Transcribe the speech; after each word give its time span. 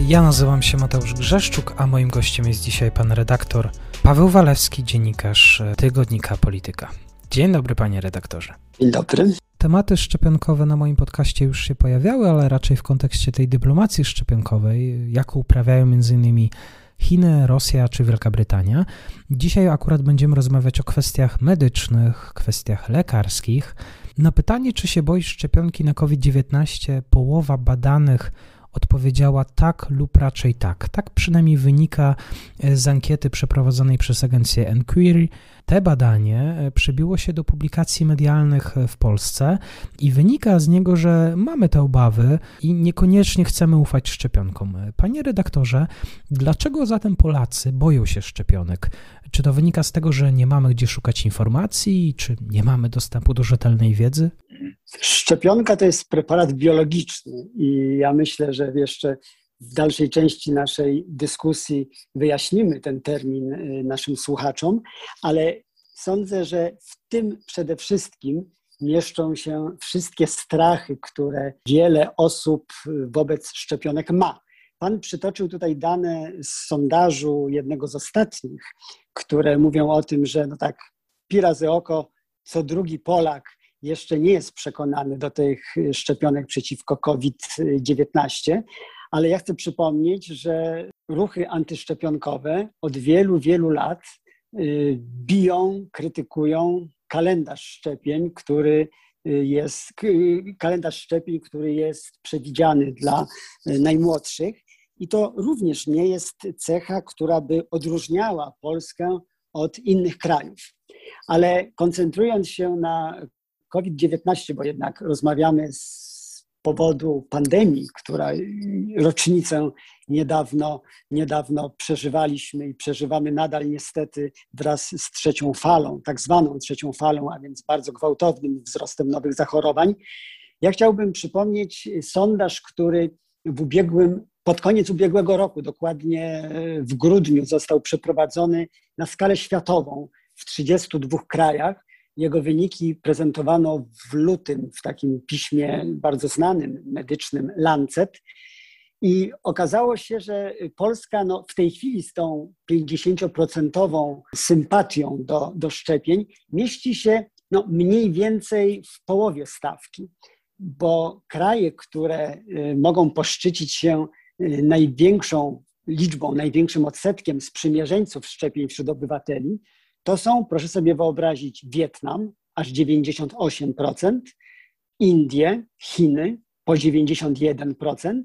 Ja 0.00 0.22
nazywam 0.22 0.62
się 0.62 0.76
Mateusz 0.76 1.14
Grzeszczuk, 1.14 1.74
a 1.76 1.86
moim 1.86 2.08
gościem 2.08 2.46
jest 2.46 2.62
dzisiaj 2.62 2.92
pan 2.92 3.12
redaktor 3.12 3.70
Paweł 4.02 4.28
Walewski, 4.28 4.84
dziennikarz 4.84 5.62
tygodnika 5.76 6.36
Polityka. 6.36 6.90
Dzień 7.30 7.52
dobry, 7.52 7.74
panie 7.74 8.00
redaktorze. 8.00 8.54
Dzień 8.80 8.90
dobry. 8.90 9.32
Tematy 9.58 9.96
szczepionkowe 9.96 10.66
na 10.66 10.76
moim 10.76 10.96
podcaście 10.96 11.44
już 11.44 11.60
się 11.60 11.74
pojawiały, 11.74 12.30
ale 12.30 12.48
raczej 12.48 12.76
w 12.76 12.82
kontekście 12.82 13.32
tej 13.32 13.48
dyplomacji 13.48 14.04
szczepionkowej, 14.04 15.12
jaką 15.12 15.40
uprawiają 15.40 15.82
m.in. 15.82 16.48
Chiny, 16.98 17.46
Rosja 17.46 17.88
czy 17.88 18.04
Wielka 18.04 18.30
Brytania. 18.30 18.84
Dzisiaj 19.30 19.68
akurat 19.68 20.02
będziemy 20.02 20.36
rozmawiać 20.36 20.80
o 20.80 20.84
kwestiach 20.84 21.40
medycznych, 21.40 22.32
kwestiach 22.34 22.88
lekarskich. 22.88 23.76
Na 24.18 24.32
pytanie, 24.32 24.72
czy 24.72 24.88
się 24.88 25.02
boisz 25.02 25.26
szczepionki 25.26 25.84
na 25.84 25.94
COVID-19, 25.94 27.02
połowa 27.10 27.58
badanych 27.58 28.32
odpowiedziała 28.74 29.44
tak 29.44 29.86
lub 29.90 30.16
raczej 30.16 30.54
tak. 30.54 30.88
Tak 30.88 31.10
przynajmniej 31.10 31.56
wynika 31.56 32.16
e, 32.60 32.76
z 32.76 32.88
ankiety 32.88 33.30
przeprowadzonej 33.30 33.98
przez 33.98 34.24
agencję 34.24 34.68
Enquiry. 34.68 35.28
Te 35.66 35.80
badanie 35.80 36.56
e, 36.58 36.70
przybiło 36.70 37.16
się 37.16 37.32
do 37.32 37.44
publikacji 37.44 38.06
medialnych 38.06 38.78
e, 38.78 38.88
w 38.88 38.96
Polsce 38.96 39.58
i 39.98 40.10
wynika 40.10 40.58
z 40.58 40.68
niego, 40.68 40.96
że 40.96 41.34
mamy 41.36 41.68
te 41.68 41.80
obawy 41.80 42.38
i 42.62 42.74
niekoniecznie 42.74 43.44
chcemy 43.44 43.76
ufać 43.76 44.10
szczepionkom. 44.10 44.76
Panie 44.96 45.22
redaktorze, 45.22 45.86
dlaczego 46.30 46.86
zatem 46.86 47.16
Polacy 47.16 47.72
boją 47.72 48.06
się 48.06 48.22
szczepionek? 48.22 48.90
Czy 49.30 49.42
to 49.42 49.52
wynika 49.52 49.82
z 49.82 49.92
tego, 49.92 50.12
że 50.12 50.32
nie 50.32 50.46
mamy 50.46 50.70
gdzie 50.70 50.86
szukać 50.86 51.24
informacji, 51.24 52.14
czy 52.14 52.36
nie 52.50 52.62
mamy 52.62 52.88
dostępu 52.88 53.34
do 53.34 53.42
rzetelnej 53.42 53.94
wiedzy? 53.94 54.30
Szczepionka 55.00 55.76
to 55.76 55.84
jest 55.84 56.08
preparat 56.08 56.52
biologiczny 56.52 57.32
i 57.56 57.96
ja 57.98 58.12
myślę, 58.12 58.52
że 58.52 58.72
jeszcze 58.74 59.16
w 59.70 59.74
dalszej 59.74 60.10
części 60.10 60.52
naszej 60.52 61.04
dyskusji 61.08 61.88
wyjaśnimy 62.14 62.80
ten 62.80 63.00
termin 63.00 63.52
y, 63.52 63.84
naszym 63.84 64.16
słuchaczom, 64.16 64.80
ale 65.22 65.54
sądzę, 65.94 66.44
że 66.44 66.76
w 66.80 67.08
tym 67.08 67.38
przede 67.46 67.76
wszystkim 67.76 68.50
mieszczą 68.80 69.34
się 69.34 69.76
wszystkie 69.80 70.26
strachy, 70.26 70.98
które 71.02 71.52
wiele 71.68 72.16
osób 72.16 72.72
wobec 73.06 73.50
szczepionek 73.54 74.10
ma. 74.10 74.40
Pan 74.78 75.00
przytoczył 75.00 75.48
tutaj 75.48 75.76
dane 75.76 76.32
z 76.42 76.66
sondażu 76.66 77.46
jednego 77.48 77.88
z 77.88 77.94
ostatnich, 77.94 78.62
które 79.12 79.58
mówią 79.58 79.90
o 79.90 80.02
tym, 80.02 80.26
że 80.26 80.46
no 80.46 80.56
tak, 80.56 80.78
pi 81.28 81.40
oko, 81.68 82.10
co 82.42 82.62
drugi 82.62 82.98
Polak 82.98 83.44
jeszcze 83.82 84.18
nie 84.18 84.32
jest 84.32 84.52
przekonany 84.52 85.18
do 85.18 85.30
tych 85.30 85.64
szczepionek 85.92 86.46
przeciwko 86.46 86.96
COVID-19, 86.96 88.62
ale 89.14 89.28
ja 89.28 89.38
chcę 89.38 89.54
przypomnieć, 89.54 90.26
że 90.26 90.86
ruchy 91.08 91.48
antyszczepionkowe 91.48 92.68
od 92.82 92.96
wielu, 92.96 93.38
wielu 93.38 93.70
lat 93.70 94.00
y, 94.58 94.98
biją, 95.00 95.86
krytykują 95.92 96.88
kalendarz 97.08 97.60
szczepień, 97.62 98.30
który 98.30 98.88
y, 99.26 99.30
jest 99.30 99.92
kalendarz 100.58 100.96
szczepień, 100.96 101.40
który 101.40 101.74
jest 101.74 102.18
przewidziany 102.22 102.92
dla 102.92 103.26
y, 103.66 103.78
najmłodszych. 103.78 104.56
I 104.96 105.08
to 105.08 105.34
również 105.36 105.86
nie 105.86 106.08
jest 106.08 106.36
cecha, 106.58 107.02
która 107.02 107.40
by 107.40 107.70
odróżniała 107.70 108.52
Polskę 108.60 109.18
od 109.52 109.78
innych 109.78 110.18
krajów. 110.18 110.60
Ale 111.28 111.72
koncentrując 111.72 112.48
się 112.48 112.76
na 112.76 113.26
COVID-19, 113.68 114.54
bo 114.54 114.64
jednak 114.64 115.00
rozmawiamy 115.00 115.72
z 115.72 116.13
powodu 116.64 117.26
pandemii, 117.30 117.86
która 117.94 118.32
rocznicę 118.98 119.70
niedawno, 120.08 120.82
niedawno 121.10 121.70
przeżywaliśmy 121.70 122.68
i 122.68 122.74
przeżywamy 122.74 123.32
nadal 123.32 123.70
niestety 123.70 124.32
wraz 124.54 124.88
z 124.88 125.10
trzecią 125.10 125.54
falą, 125.54 126.00
tak 126.04 126.20
zwaną 126.20 126.58
trzecią 126.58 126.92
falą, 126.92 127.28
a 127.34 127.40
więc 127.40 127.62
bardzo 127.62 127.92
gwałtownym 127.92 128.62
wzrostem 128.66 129.08
nowych 129.08 129.34
zachorowań. 129.34 129.94
Ja 130.60 130.70
chciałbym 130.70 131.12
przypomnieć 131.12 131.88
sondaż, 132.02 132.60
który 132.60 133.16
w 133.44 133.60
ubiegłym, 133.60 134.26
pod 134.44 134.60
koniec 134.60 134.90
ubiegłego 134.90 135.36
roku, 135.36 135.62
dokładnie 135.62 136.50
w 136.80 136.94
grudniu, 136.94 137.46
został 137.46 137.80
przeprowadzony 137.80 138.66
na 138.98 139.06
skalę 139.06 139.36
światową 139.36 140.08
w 140.34 140.44
32 140.44 141.18
krajach 141.28 141.84
jego 142.16 142.42
wyniki 142.42 142.94
prezentowano 142.94 143.86
w 144.10 144.14
lutym 144.14 144.70
w 144.78 144.82
takim 144.82 145.20
piśmie 145.26 145.84
bardzo 145.86 146.28
znanym, 146.28 146.82
medycznym 146.86 147.52
Lancet. 147.56 148.20
I 149.02 149.32
okazało 149.42 149.96
się, 149.96 150.20
że 150.20 150.54
Polska 150.76 151.24
no, 151.24 151.44
w 151.48 151.54
tej 151.54 151.70
chwili 151.70 152.02
z 152.02 152.12
tą 152.12 152.52
50% 152.70 154.20
sympatią 154.34 155.16
do, 155.20 155.52
do 155.56 155.70
szczepień 155.70 156.26
mieści 156.52 156.94
się 156.94 157.24
no, 157.50 157.66
mniej 157.68 158.12
więcej 158.12 158.82
w 158.82 159.04
połowie 159.04 159.46
stawki, 159.46 160.08
bo 160.58 161.22
kraje, 161.28 161.72
które 161.72 162.34
y, 162.34 162.76
mogą 162.76 163.10
poszczycić 163.10 163.72
się 163.72 164.06
y, 164.42 164.62
największą 164.62 165.62
liczbą, 165.86 166.34
największym 166.34 166.84
odsetkiem 166.84 167.40
sprzymierzeńców 167.40 168.26
szczepień 168.26 168.68
wśród 168.68 168.88
obywateli, 168.88 169.58
to 170.04 170.16
są, 170.16 170.44
proszę 170.44 170.68
sobie 170.68 170.94
wyobrazić, 170.94 171.66
Wietnam, 171.68 172.32
aż 172.54 172.72
98%, 172.72 174.20
Indie, 175.00 175.64
Chiny 175.82 176.38
po 176.64 176.72
91%, 176.72 178.22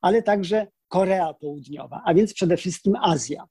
ale 0.00 0.22
także 0.22 0.66
Korea 0.88 1.34
Południowa, 1.34 2.02
a 2.04 2.14
więc 2.14 2.34
przede 2.34 2.56
wszystkim 2.56 2.96
Azja. 2.96 3.44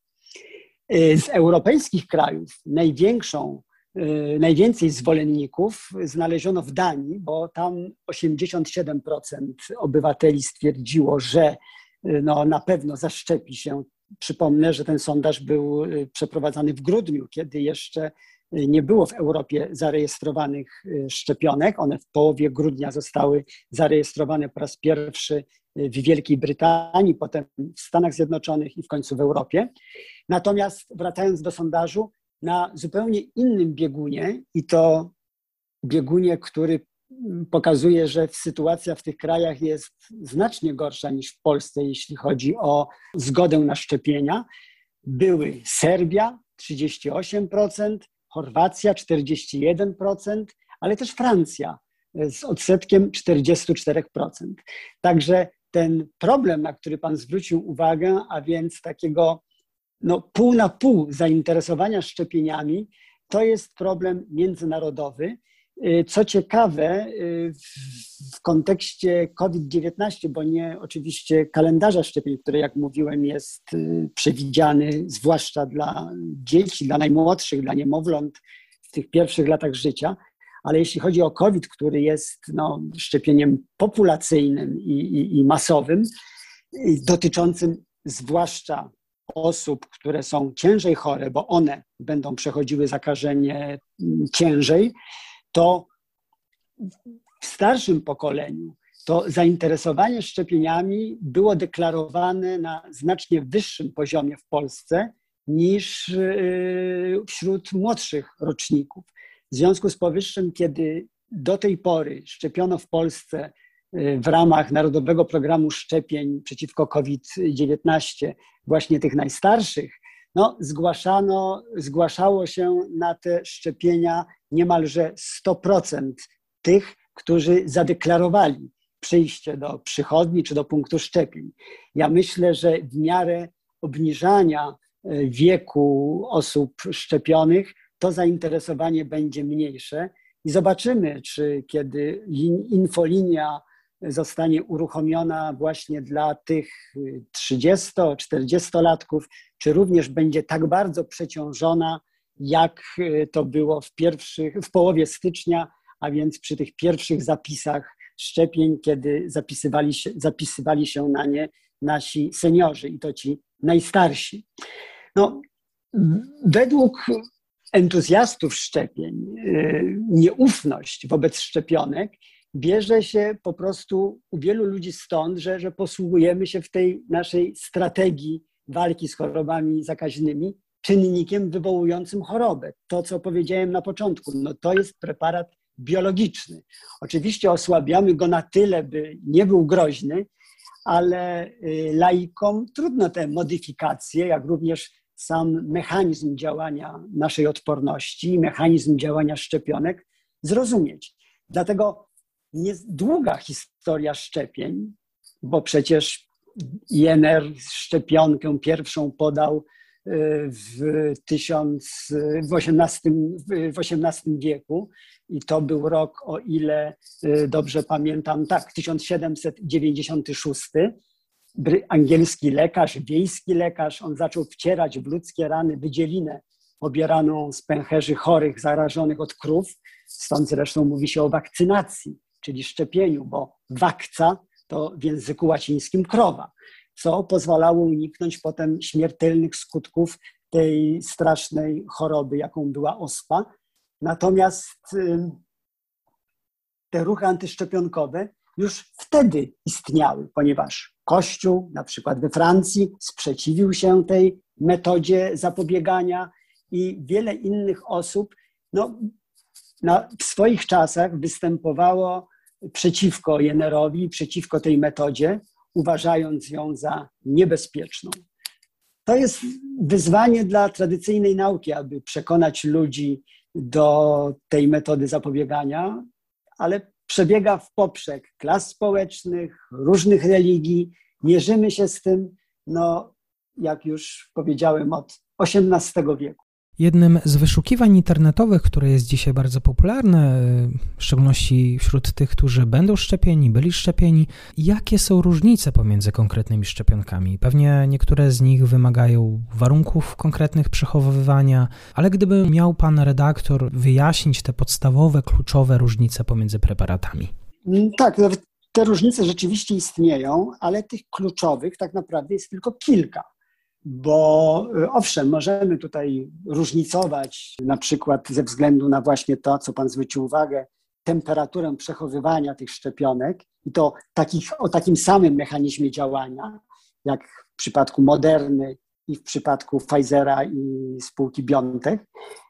Y, 0.94 1.18
z 1.18 1.30
europejskich 1.30 2.08
krajów 2.08 2.50
największą, 2.66 3.62
y, 4.00 4.38
najwięcej 4.40 4.90
zwolenników 4.90 5.90
znaleziono 6.04 6.62
w 6.62 6.72
Danii, 6.72 7.20
bo 7.20 7.48
tam 7.48 7.88
87% 8.12 9.74
obywateli 9.78 10.44
stwierdziło, 10.44 11.20
że 11.20 11.58
y, 12.06 12.22
no, 12.24 12.46
na 12.46 12.60
pewno 12.60 12.96
zaszczepi 12.96 13.56
się 13.56 13.84
Przypomnę, 14.20 14.74
że 14.74 14.86
ten 14.86 15.00
sondaż 15.00 15.40
był 15.40 15.84
y, 15.84 16.08
przeprowadzany 16.14 16.74
w 16.74 16.82
grudniu, 16.82 17.28
kiedy 17.28 17.62
jeszcze 17.62 18.12
y, 18.58 18.68
nie 18.68 18.84
było 18.84 19.06
w 19.06 19.14
Europie 19.14 19.68
zarejestrowanych 19.72 20.86
y, 20.86 21.08
szczepionek. 21.10 21.80
One 21.80 22.00
w 22.00 22.08
połowie 22.12 22.52
grudnia 22.52 22.92
zostały 22.92 23.46
zarejestrowane 23.72 24.50
po 24.50 24.60
raz 24.60 24.78
pierwszy 24.78 25.44
w 25.76 26.02
Wielkiej 26.02 26.38
Brytanii, 26.38 27.16
potem 27.16 27.46
w 27.58 27.80
Stanach 27.80 28.14
Zjednoczonych 28.14 28.78
i 28.78 28.84
w 28.84 28.88
końcu 28.88 29.16
w 29.16 29.22
Europie. 29.22 29.70
Natomiast 30.30 30.86
wracając 30.96 31.42
do 31.42 31.52
sondażu, 31.52 32.12
na 32.42 32.72
zupełnie 32.74 33.20
innym 33.20 33.74
biegunie 33.74 34.44
i 34.54 34.66
to 34.66 35.12
biegunie, 35.86 36.38
który 36.38 36.86
pokazuje, 37.52 38.08
że 38.08 38.28
sytuacja 38.32 38.96
w 38.96 39.04
tych 39.04 39.18
krajach 39.18 39.62
jest 39.62 39.94
znacznie 40.22 40.74
gorsza 40.74 41.10
niż 41.10 41.32
w 41.32 41.42
Polsce, 41.42 41.84
jeśli 41.84 42.16
chodzi 42.16 42.56
o 42.56 42.88
zgodę 43.16 43.60
na 43.60 43.76
szczepienia. 43.76 44.46
Były 45.04 45.62
Serbia 45.66 46.40
38%, 46.62 47.98
Chorwacja 48.28 48.94
41%, 48.94 50.46
ale 50.82 50.98
też 50.98 51.12
Francja 51.12 51.78
z 52.14 52.44
odsetkiem 52.44 53.12
44%. 53.12 54.04
Także 55.02 55.48
ten 55.72 56.08
problem, 56.18 56.62
na 56.62 56.74
który 56.74 56.98
Pan 56.98 57.18
zwrócił 57.18 57.70
uwagę, 57.70 58.22
a 58.30 58.42
więc 58.42 58.82
takiego 58.82 59.44
no, 60.02 60.22
pół 60.34 60.54
na 60.54 60.70
pół 60.70 61.12
zainteresowania 61.12 62.02
szczepieniami, 62.02 62.90
to 63.28 63.44
jest 63.44 63.76
problem 63.76 64.26
międzynarodowy. 64.30 65.38
Y, 65.86 66.04
co 66.08 66.26
ciekawe, 66.26 67.08
y, 67.08 67.54
w 68.36 68.42
kontekście 68.42 69.28
COVID-19, 69.28 70.30
bo 70.30 70.44
nie 70.44 70.78
oczywiście 70.82 71.46
kalendarza 71.46 72.04
szczepień, 72.04 72.38
który, 72.38 72.60
jak 72.60 72.76
mówiłem, 72.76 73.26
jest 73.26 73.74
y, 73.74 74.10
przewidziany 74.16 75.04
zwłaszcza 75.08 75.66
dla 75.66 76.12
dzieci, 76.44 76.86
dla 76.86 76.98
najmłodszych, 76.98 77.62
dla 77.62 77.74
niemowląt 77.74 78.40
w 78.82 78.92
tych 78.92 79.10
pierwszych 79.10 79.48
latach 79.48 79.74
życia, 79.74 80.18
ale 80.64 80.80
jeśli 80.80 81.02
chodzi 81.02 81.22
o 81.22 81.32
COVID, 81.32 81.68
który 81.68 82.02
jest 82.02 82.40
no, 82.54 82.82
szczepieniem 82.98 83.58
populacyjnym 83.78 84.80
i, 84.80 84.92
i, 84.92 85.38
i 85.38 85.46
masowym, 85.46 86.04
dotyczącym 87.08 87.84
zwłaszcza 88.06 88.90
osób, 89.36 89.86
które 89.90 90.24
są 90.24 90.54
ciężej 90.56 90.96
chore, 90.96 91.32
bo 91.32 91.48
one 91.48 91.84
będą 92.00 92.36
przechodziły 92.36 92.88
zakażenie 92.88 93.80
mm, 94.02 94.26
ciężej, 94.34 94.94
to 95.52 95.88
w 97.42 97.46
starszym 97.46 98.02
pokoleniu 98.02 98.76
to 99.06 99.24
zainteresowanie 99.28 100.22
szczepieniami 100.22 101.18
było 101.22 101.56
deklarowane 101.56 102.58
na 102.58 102.82
znacznie 102.92 103.42
wyższym 103.42 103.94
poziomie 103.94 104.38
w 104.38 104.46
Polsce 104.46 105.14
niż 105.48 106.10
y, 106.10 107.22
wśród 107.28 107.74
młodszych 107.74 108.30
roczników. 108.42 109.04
W 109.52 109.56
związku 109.56 109.90
z 109.90 109.98
powyższym, 109.98 110.52
kiedy 110.52 111.08
do 111.32 111.58
tej 111.58 111.78
pory 111.78 112.22
szczepiono 112.26 112.78
w 112.78 112.88
Polsce 112.88 113.52
y, 113.98 114.20
w 114.24 114.28
ramach 114.28 114.72
Narodowego 114.72 115.26
Programu 115.26 115.72
Szczepień 115.72 116.42
przeciwko 116.42 116.88
COVID-19 116.88 118.34
właśnie 118.68 119.00
tych 119.00 119.16
najstarszych, 119.16 119.92
no, 120.36 120.58
zgłaszano, 120.60 121.64
zgłaszało 121.76 122.46
się 122.48 122.80
na 122.98 123.16
te 123.16 123.46
szczepienia 123.46 124.26
niemalże 124.52 125.14
100% 125.48 126.12
tych, 126.62 126.96
którzy 127.14 127.64
zadeklarowali 127.66 128.72
przyjście 129.00 129.58
do 129.58 129.80
przychodni 129.80 130.44
czy 130.44 130.56
do 130.56 130.64
punktu 130.64 131.00
szczepień. 131.00 131.52
Ja 131.96 132.10
myślę, 132.10 132.54
że 132.54 132.78
w 132.78 132.98
miarę 132.98 133.48
obniżania 133.82 134.76
e, 135.04 135.26
wieku 135.26 136.26
osób 136.30 136.74
szczepionych 136.92 137.74
to 138.00 138.12
zainteresowanie 138.12 139.06
będzie 139.06 139.44
mniejsze 139.44 140.10
i 140.46 140.50
zobaczymy, 140.50 141.22
czy 141.22 141.64
kiedy 141.68 142.26
infolinia 142.70 143.62
zostanie 144.02 144.64
uruchomiona 144.64 145.54
właśnie 145.54 146.02
dla 146.02 146.36
tych 146.36 146.70
30-40-latków, 147.38 149.22
czy 149.58 149.74
również 149.74 150.10
będzie 150.10 150.44
tak 150.44 150.68
bardzo 150.68 151.06
przeciążona, 151.06 152.00
jak 152.40 152.82
e, 153.00 153.28
to 153.28 153.46
było 153.46 153.82
w, 153.82 153.96
pierwszych, 153.96 154.56
w 154.64 154.72
połowie 154.72 155.06
stycznia, 155.06 155.68
a 156.00 156.12
więc 156.12 156.40
przy 156.40 156.58
tych 156.58 156.76
pierwszych 156.76 157.24
zapisach 157.24 157.96
szczepień, 158.20 158.80
kiedy 158.80 159.24
zapisywali 159.28 159.94
się, 159.94 160.10
zapisywali 160.16 160.88
się 160.88 161.10
na 161.10 161.26
nie 161.26 161.50
nasi 161.82 162.34
seniorzy 162.34 162.88
i 162.90 163.00
to 163.00 163.14
ci 163.14 163.42
najstarsi. 163.64 164.48
No, 165.16 165.42
według 166.46 167.06
entuzjastów 167.74 168.56
szczepień 168.56 169.26
y, 169.38 169.98
nieufność 170.10 171.08
wobec 171.08 171.40
szczepionek 171.40 172.12
bierze 172.56 173.04
się 173.04 173.36
po 173.44 173.54
prostu 173.54 174.22
u 174.32 174.40
wielu 174.40 174.66
ludzi 174.66 174.92
stąd, 174.92 175.38
że, 175.38 175.60
że 175.60 175.72
posługujemy 175.72 176.48
się 176.48 176.62
w 176.62 176.72
tej 176.72 177.04
naszej 177.10 177.56
strategii 177.56 178.44
walki 178.68 179.08
z 179.08 179.16
chorobami 179.16 179.84
zakaźnymi 179.84 180.58
czynnikiem 180.82 181.50
wywołującym 181.50 182.22
chorobę. 182.22 182.74
To, 182.88 183.04
co 183.04 183.20
powiedziałem 183.20 183.72
na 183.72 183.82
początku, 183.82 184.32
no 184.36 184.54
to 184.54 184.74
jest 184.74 185.00
preparat 185.00 185.56
biologiczny. 185.80 186.62
Oczywiście 187.02 187.52
osłabiamy 187.52 188.16
go 188.16 188.28
na 188.28 188.42
tyle, 188.42 188.84
by 188.84 189.18
nie 189.26 189.46
był 189.46 189.66
groźny, 189.66 190.26
ale 190.86 191.48
y, 191.48 191.92
laikom 191.94 192.66
trudno 192.76 193.10
te 193.10 193.28
modyfikacje, 193.28 194.28
jak 194.28 194.46
również 194.46 194.92
sam 195.16 195.68
mechanizm 195.68 196.38
działania 196.38 197.04
naszej 197.14 197.48
odporności, 197.48 198.40
mechanizm 198.40 198.98
działania 198.98 199.36
szczepionek 199.36 200.08
zrozumieć. 200.42 201.16
Dlatego 201.50 202.09
jest 202.54 202.96
długa 202.96 203.38
historia 203.38 204.14
szczepień, 204.14 204.94
bo 205.44 205.62
przecież 205.62 206.30
INR 206.90 207.44
szczepionkę 207.60 208.60
pierwszą 208.60 209.12
podał 209.12 209.66
w, 210.06 211.14
tysiąc, 211.26 212.08
w, 212.50 212.54
XVIII, 212.54 213.14
w 213.74 213.80
XVIII 213.80 214.40
wieku 214.40 214.90
i 215.30 215.40
to 215.40 215.62
był 215.62 215.90
rok, 215.90 216.22
o 216.26 216.40
ile 216.40 216.96
y, 217.24 217.48
dobrze 217.48 217.84
pamiętam, 217.84 218.46
tak, 218.46 218.74
1796. 218.74 220.72
Angielski 221.90 222.52
lekarz, 222.52 223.00
wiejski 223.00 223.54
lekarz, 223.54 224.02
on 224.02 224.16
zaczął 224.18 224.46
wcierać 224.46 225.00
w 225.00 225.08
ludzkie 225.08 225.48
rany 225.48 225.78
wydzielinę 225.78 226.42
pobieraną 226.80 227.52
z 227.52 227.62
pęcherzy 227.62 228.16
chorych, 228.16 228.60
zarażonych 228.60 229.20
od 229.20 229.34
krów. 229.34 229.74
Stąd 230.08 230.50
zresztą 230.50 230.86
mówi 230.86 231.08
się 231.08 231.24
o 231.24 231.30
wakcynacji, 231.30 232.20
czyli 232.42 232.64
szczepieniu, 232.64 233.26
bo 233.26 233.58
wakca 233.70 234.38
to 234.68 234.94
w 234.98 235.04
języku 235.04 235.48
łacińskim 235.48 236.04
krowa 236.04 236.52
co 237.02 237.24
pozwalało 237.24 237.84
uniknąć 237.84 238.38
potem 238.38 238.82
śmiertelnych 238.82 239.56
skutków 239.56 240.20
tej 240.50 241.02
strasznej 241.02 241.86
choroby, 241.90 242.38
jaką 242.38 242.72
była 242.72 242.98
ospa. 242.98 243.46
Natomiast 244.02 244.96
te 246.90 247.04
ruchy 247.04 247.26
antyszczepionkowe 247.26 248.30
już 248.58 248.92
wtedy 248.98 249.54
istniały, 249.66 250.30
ponieważ 250.36 250.96
Kościół, 251.04 251.72
na 251.74 251.84
przykład 251.84 252.22
we 252.22 252.30
Francji, 252.30 252.92
sprzeciwił 253.00 253.74
się 253.74 254.06
tej 254.06 254.42
metodzie 254.62 255.32
zapobiegania 255.34 256.32
i 256.72 257.00
wiele 257.06 257.34
innych 257.34 257.90
osób 257.92 258.36
no, 258.74 259.00
na, 259.84 260.08
w 260.20 260.24
swoich 260.24 260.66
czasach 260.66 261.20
występowało 261.20 262.28
przeciwko 262.74 263.40
Jennerowi, 263.40 264.10
przeciwko 264.10 264.60
tej 264.60 264.78
metodzie, 264.78 265.40
uważając 265.74 266.50
ją 266.50 266.76
za 266.76 267.10
niebezpieczną. 267.26 268.12
To 269.04 269.16
jest 269.16 269.42
wyzwanie 269.82 270.46
dla 270.46 270.70
tradycyjnej 270.70 271.36
nauki, 271.36 271.74
aby 271.74 272.02
przekonać 272.02 272.64
ludzi 272.64 273.24
do 273.56 274.34
tej 274.50 274.68
metody 274.68 275.08
zapobiegania, 275.08 276.04
ale 276.58 276.92
przebiega 277.06 277.58
w 277.58 277.74
poprzek 277.74 278.34
klas 278.38 278.70
społecznych, 278.70 279.68
różnych 279.72 280.26
religii. 280.26 280.92
Mierzymy 281.24 281.72
się 281.72 281.88
z 281.88 282.02
tym, 282.02 282.36
no, 282.68 283.14
jak 283.58 283.86
już 283.86 284.32
powiedziałem, 284.34 284.94
od 284.94 285.20
XVIII 285.40 286.18
wieku. 286.18 286.46
Jednym 286.80 287.20
z 287.26 287.36
wyszukiwań 287.36 287.96
internetowych, 287.96 288.62
które 288.62 288.90
jest 288.90 289.06
dzisiaj 289.06 289.34
bardzo 289.34 289.62
popularne, 289.62 290.42
w 290.98 291.04
szczególności 291.04 291.80
wśród 291.80 292.14
tych, 292.14 292.30
którzy 292.30 292.66
będą 292.66 292.96
szczepieni, 292.96 293.50
byli 293.50 293.72
szczepieni, 293.72 294.28
jakie 294.58 295.00
są 295.00 295.22
różnice 295.22 295.72
pomiędzy 295.72 296.12
konkretnymi 296.12 296.66
szczepionkami? 296.66 297.40
Pewnie 297.40 297.86
niektóre 297.88 298.32
z 298.32 298.42
nich 298.42 298.68
wymagają 298.68 299.42
warunków 299.56 300.16
konkretnych 300.16 300.70
przechowywania, 300.70 301.68
ale 301.94 302.10
gdyby 302.10 302.50
miał 302.50 302.74
pan 302.74 303.00
redaktor 303.00 303.72
wyjaśnić 303.72 304.42
te 304.42 304.54
podstawowe, 304.54 305.22
kluczowe 305.24 305.78
różnice 305.78 306.24
pomiędzy 306.24 306.60
preparatami? 306.60 307.28
Mm, 307.68 307.92
tak, 307.98 308.18
te 308.72 308.84
różnice 308.84 309.26
rzeczywiście 309.26 309.76
istnieją, 309.76 310.52
ale 310.60 310.84
tych 310.84 311.02
kluczowych 311.10 311.78
tak 311.78 311.94
naprawdę 311.94 312.34
jest 312.34 312.50
tylko 312.50 312.72
kilka 312.72 313.24
bo 313.86 314.68
y, 314.78 314.90
owszem, 314.92 315.30
możemy 315.30 315.78
tutaj 315.78 316.32
różnicować, 316.46 317.56
na 317.62 317.78
przykład 317.78 318.28
ze 318.30 318.44
względu 318.44 318.90
na 318.90 319.02
właśnie 319.02 319.38
to, 319.38 319.58
co 319.58 319.74
Pan 319.74 319.90
zwrócił 319.90 320.26
uwagę, 320.26 320.66
temperaturę 321.04 321.76
przechowywania 321.78 322.56
tych 322.56 322.70
szczepionek 322.70 323.44
i 323.66 323.72
to 323.72 323.94
takich, 324.14 324.62
o 324.62 324.70
takim 324.70 324.98
samym 324.98 325.36
mechanizmie 325.36 325.92
działania, 325.92 326.60
jak 327.06 327.24
w 327.54 327.56
przypadku 327.56 328.02
Moderny 328.02 328.78
i 329.08 329.16
w 329.16 329.24
przypadku 329.24 329.80
Pfizera 329.80 330.44
i 330.44 330.98
spółki 331.02 331.44
BioNTech, 331.44 332.00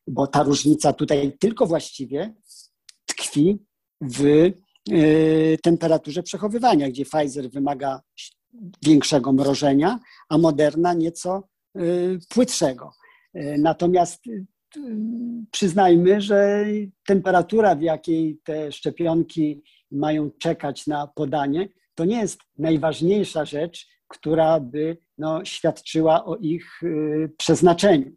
bo 0.07 0.27
ta 0.27 0.43
różnica 0.43 0.93
tutaj 0.93 1.37
tylko 1.39 1.65
właściwie 1.65 2.35
tkwi 3.05 3.65
w 4.01 4.21
y, 4.91 5.57
temperaturze 5.63 6.23
przechowywania, 6.23 6.89
gdzie 6.89 7.05
Pfizer 7.05 7.49
wymaga 7.49 8.01
większego 8.81 9.33
mrożenia, 9.33 9.99
a 10.29 10.37
Moderna 10.37 10.93
nieco 10.93 11.49
y, 11.77 12.19
płytszego. 12.29 12.91
Y, 13.35 13.55
natomiast 13.59 14.27
y, 14.27 14.45
przyznajmy, 15.51 16.21
że 16.21 16.65
temperatura, 17.05 17.75
w 17.75 17.81
jakiej 17.81 18.39
te 18.43 18.71
szczepionki 18.71 19.63
mają 19.91 20.31
czekać 20.31 20.87
na 20.87 21.07
podanie, 21.07 21.69
to 21.95 22.05
nie 22.05 22.19
jest 22.19 22.39
najważniejsza 22.57 23.45
rzecz, 23.45 23.87
która 24.07 24.59
by 24.59 24.97
no, 25.17 25.45
świadczyła 25.45 26.25
o 26.25 26.35
ich 26.35 26.81
przeznaczeniu. 27.37 28.11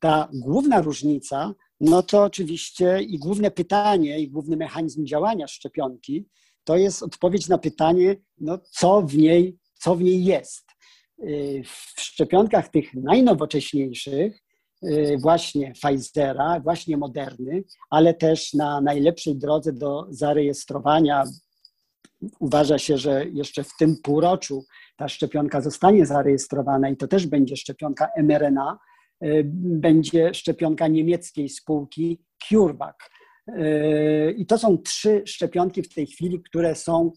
Ta 0.00 0.28
główna 0.32 0.80
różnica, 0.80 1.54
no 1.80 2.02
to 2.02 2.22
oczywiście 2.22 3.02
i 3.02 3.18
główne 3.18 3.50
pytanie, 3.50 4.20
i 4.20 4.30
główny 4.30 4.56
mechanizm 4.56 5.06
działania 5.06 5.46
szczepionki, 5.46 6.28
to 6.64 6.76
jest 6.76 7.02
odpowiedź 7.02 7.48
na 7.48 7.58
pytanie, 7.58 8.16
no, 8.38 8.58
co 8.70 9.02
w 9.02 9.16
niej 9.16 9.58
co 9.78 9.96
w 9.96 10.02
niej 10.02 10.24
jest. 10.24 10.66
Y, 11.22 11.62
w 11.64 12.00
szczepionkach 12.00 12.68
tych 12.68 12.94
najnowocześniejszych, 12.94 14.38
y, 14.84 15.16
właśnie 15.22 15.72
Pfizera, 15.72 16.60
właśnie 16.60 16.96
Moderny, 16.96 17.64
ale 17.90 18.14
też 18.14 18.54
na 18.54 18.80
najlepszej 18.80 19.36
drodze 19.36 19.72
do 19.72 20.06
zarejestrowania 20.10 21.24
uważa 22.40 22.78
się, 22.78 22.98
że 22.98 23.24
jeszcze 23.32 23.64
w 23.64 23.76
tym 23.78 23.96
półroczu 24.02 24.64
ta 24.96 25.08
szczepionka 25.08 25.60
zostanie 25.60 26.06
zarejestrowana 26.06 26.88
i 26.88 26.96
to 26.96 27.08
też 27.08 27.26
będzie 27.26 27.56
szczepionka 27.56 28.08
mRNA, 28.16 28.78
będzie 29.54 30.34
szczepionka 30.34 30.88
niemieckiej 30.88 31.48
spółki 31.48 32.20
CureVac. 32.48 32.96
I 34.36 34.46
to 34.46 34.58
są 34.58 34.78
trzy 34.78 35.22
szczepionki 35.26 35.82
w 35.82 35.94
tej 35.94 36.06
chwili, 36.06 36.42
które 36.42 36.74
są 36.74 37.12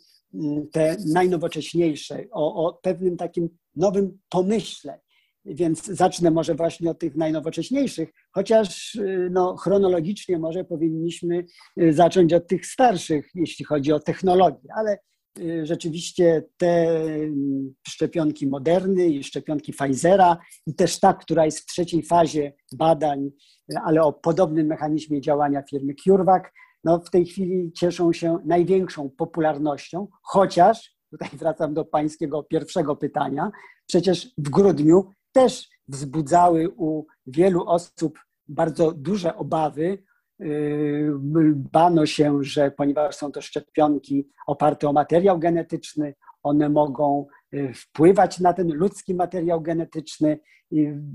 te 0.72 0.98
najnowocześniejsze, 1.14 2.24
o, 2.32 2.68
o 2.68 2.74
pewnym 2.74 3.18
takim 3.18 3.50
nowym 3.76 4.20
pomyśle. 4.30 5.00
Więc 5.46 5.86
zacznę 5.86 6.32
może 6.32 6.56
właśnie 6.56 6.92
od 6.92 7.00
tych 7.00 7.16
najnowocześniejszych, 7.16 8.10
chociaż 8.32 8.96
y, 8.96 9.30
no, 9.32 9.58
chronologicznie 9.58 10.40
może 10.40 10.64
powinniśmy 10.64 11.46
y, 11.82 11.94
zacząć 11.94 12.34
od 12.34 12.48
tych 12.48 12.66
starszych, 12.66 13.30
jeśli 13.36 13.66
chodzi 13.66 13.92
o 13.92 14.00
technologię, 14.00 14.70
ale 14.76 14.98
y, 15.40 15.66
rzeczywiście 15.66 16.44
te 16.58 16.90
mm, 17.04 17.74
szczepionki 17.88 18.48
Moderny 18.48 19.08
i 19.08 19.24
szczepionki 19.24 19.74
Pfizera 19.74 20.38
i 20.68 20.76
też 20.76 21.00
ta, 21.00 21.14
która 21.14 21.46
jest 21.46 21.60
w 21.60 21.66
trzeciej 21.66 22.04
fazie 22.04 22.54
badań, 22.74 23.30
ale 23.86 24.04
o 24.04 24.14
podobnym 24.14 24.68
mechanizmie 24.68 25.22
działania 25.22 25.64
firmy 25.70 25.94
CureVac, 26.04 26.44
no 26.84 27.00
w 27.00 27.10
tej 27.10 27.26
chwili 27.26 27.72
cieszą 27.72 28.14
się 28.14 28.38
największą 28.46 29.10
popularnością, 29.10 30.08
chociaż, 30.22 30.96
tutaj 31.12 31.30
wracam 31.34 31.74
do 31.74 31.86
pańskiego 31.86 32.44
pierwszego 32.44 32.96
pytania, 32.96 33.52
przecież 33.88 34.34
w 34.38 34.50
grudniu 34.50 35.12
też 35.32 35.70
wzbudzały 35.88 36.70
u 36.70 37.06
wielu 37.28 37.64
osób 37.68 38.20
bardzo 38.48 38.92
duże 38.92 39.36
obawy. 39.36 40.04
Yy, 40.40 41.14
bano 41.56 42.06
się, 42.06 42.44
że 42.44 42.72
ponieważ 42.72 43.16
są 43.16 43.32
to 43.32 43.42
szczepionki 43.42 44.30
oparte 44.48 44.90
o 44.90 44.94
materiał 44.94 45.40
genetyczny, 45.40 46.16
one 46.44 46.70
mogą 46.70 47.28
yy, 47.52 47.74
wpływać 47.74 48.40
na 48.40 48.54
ten 48.54 48.74
ludzki 48.74 49.16
materiał 49.16 49.62
genetyczny. 49.62 50.40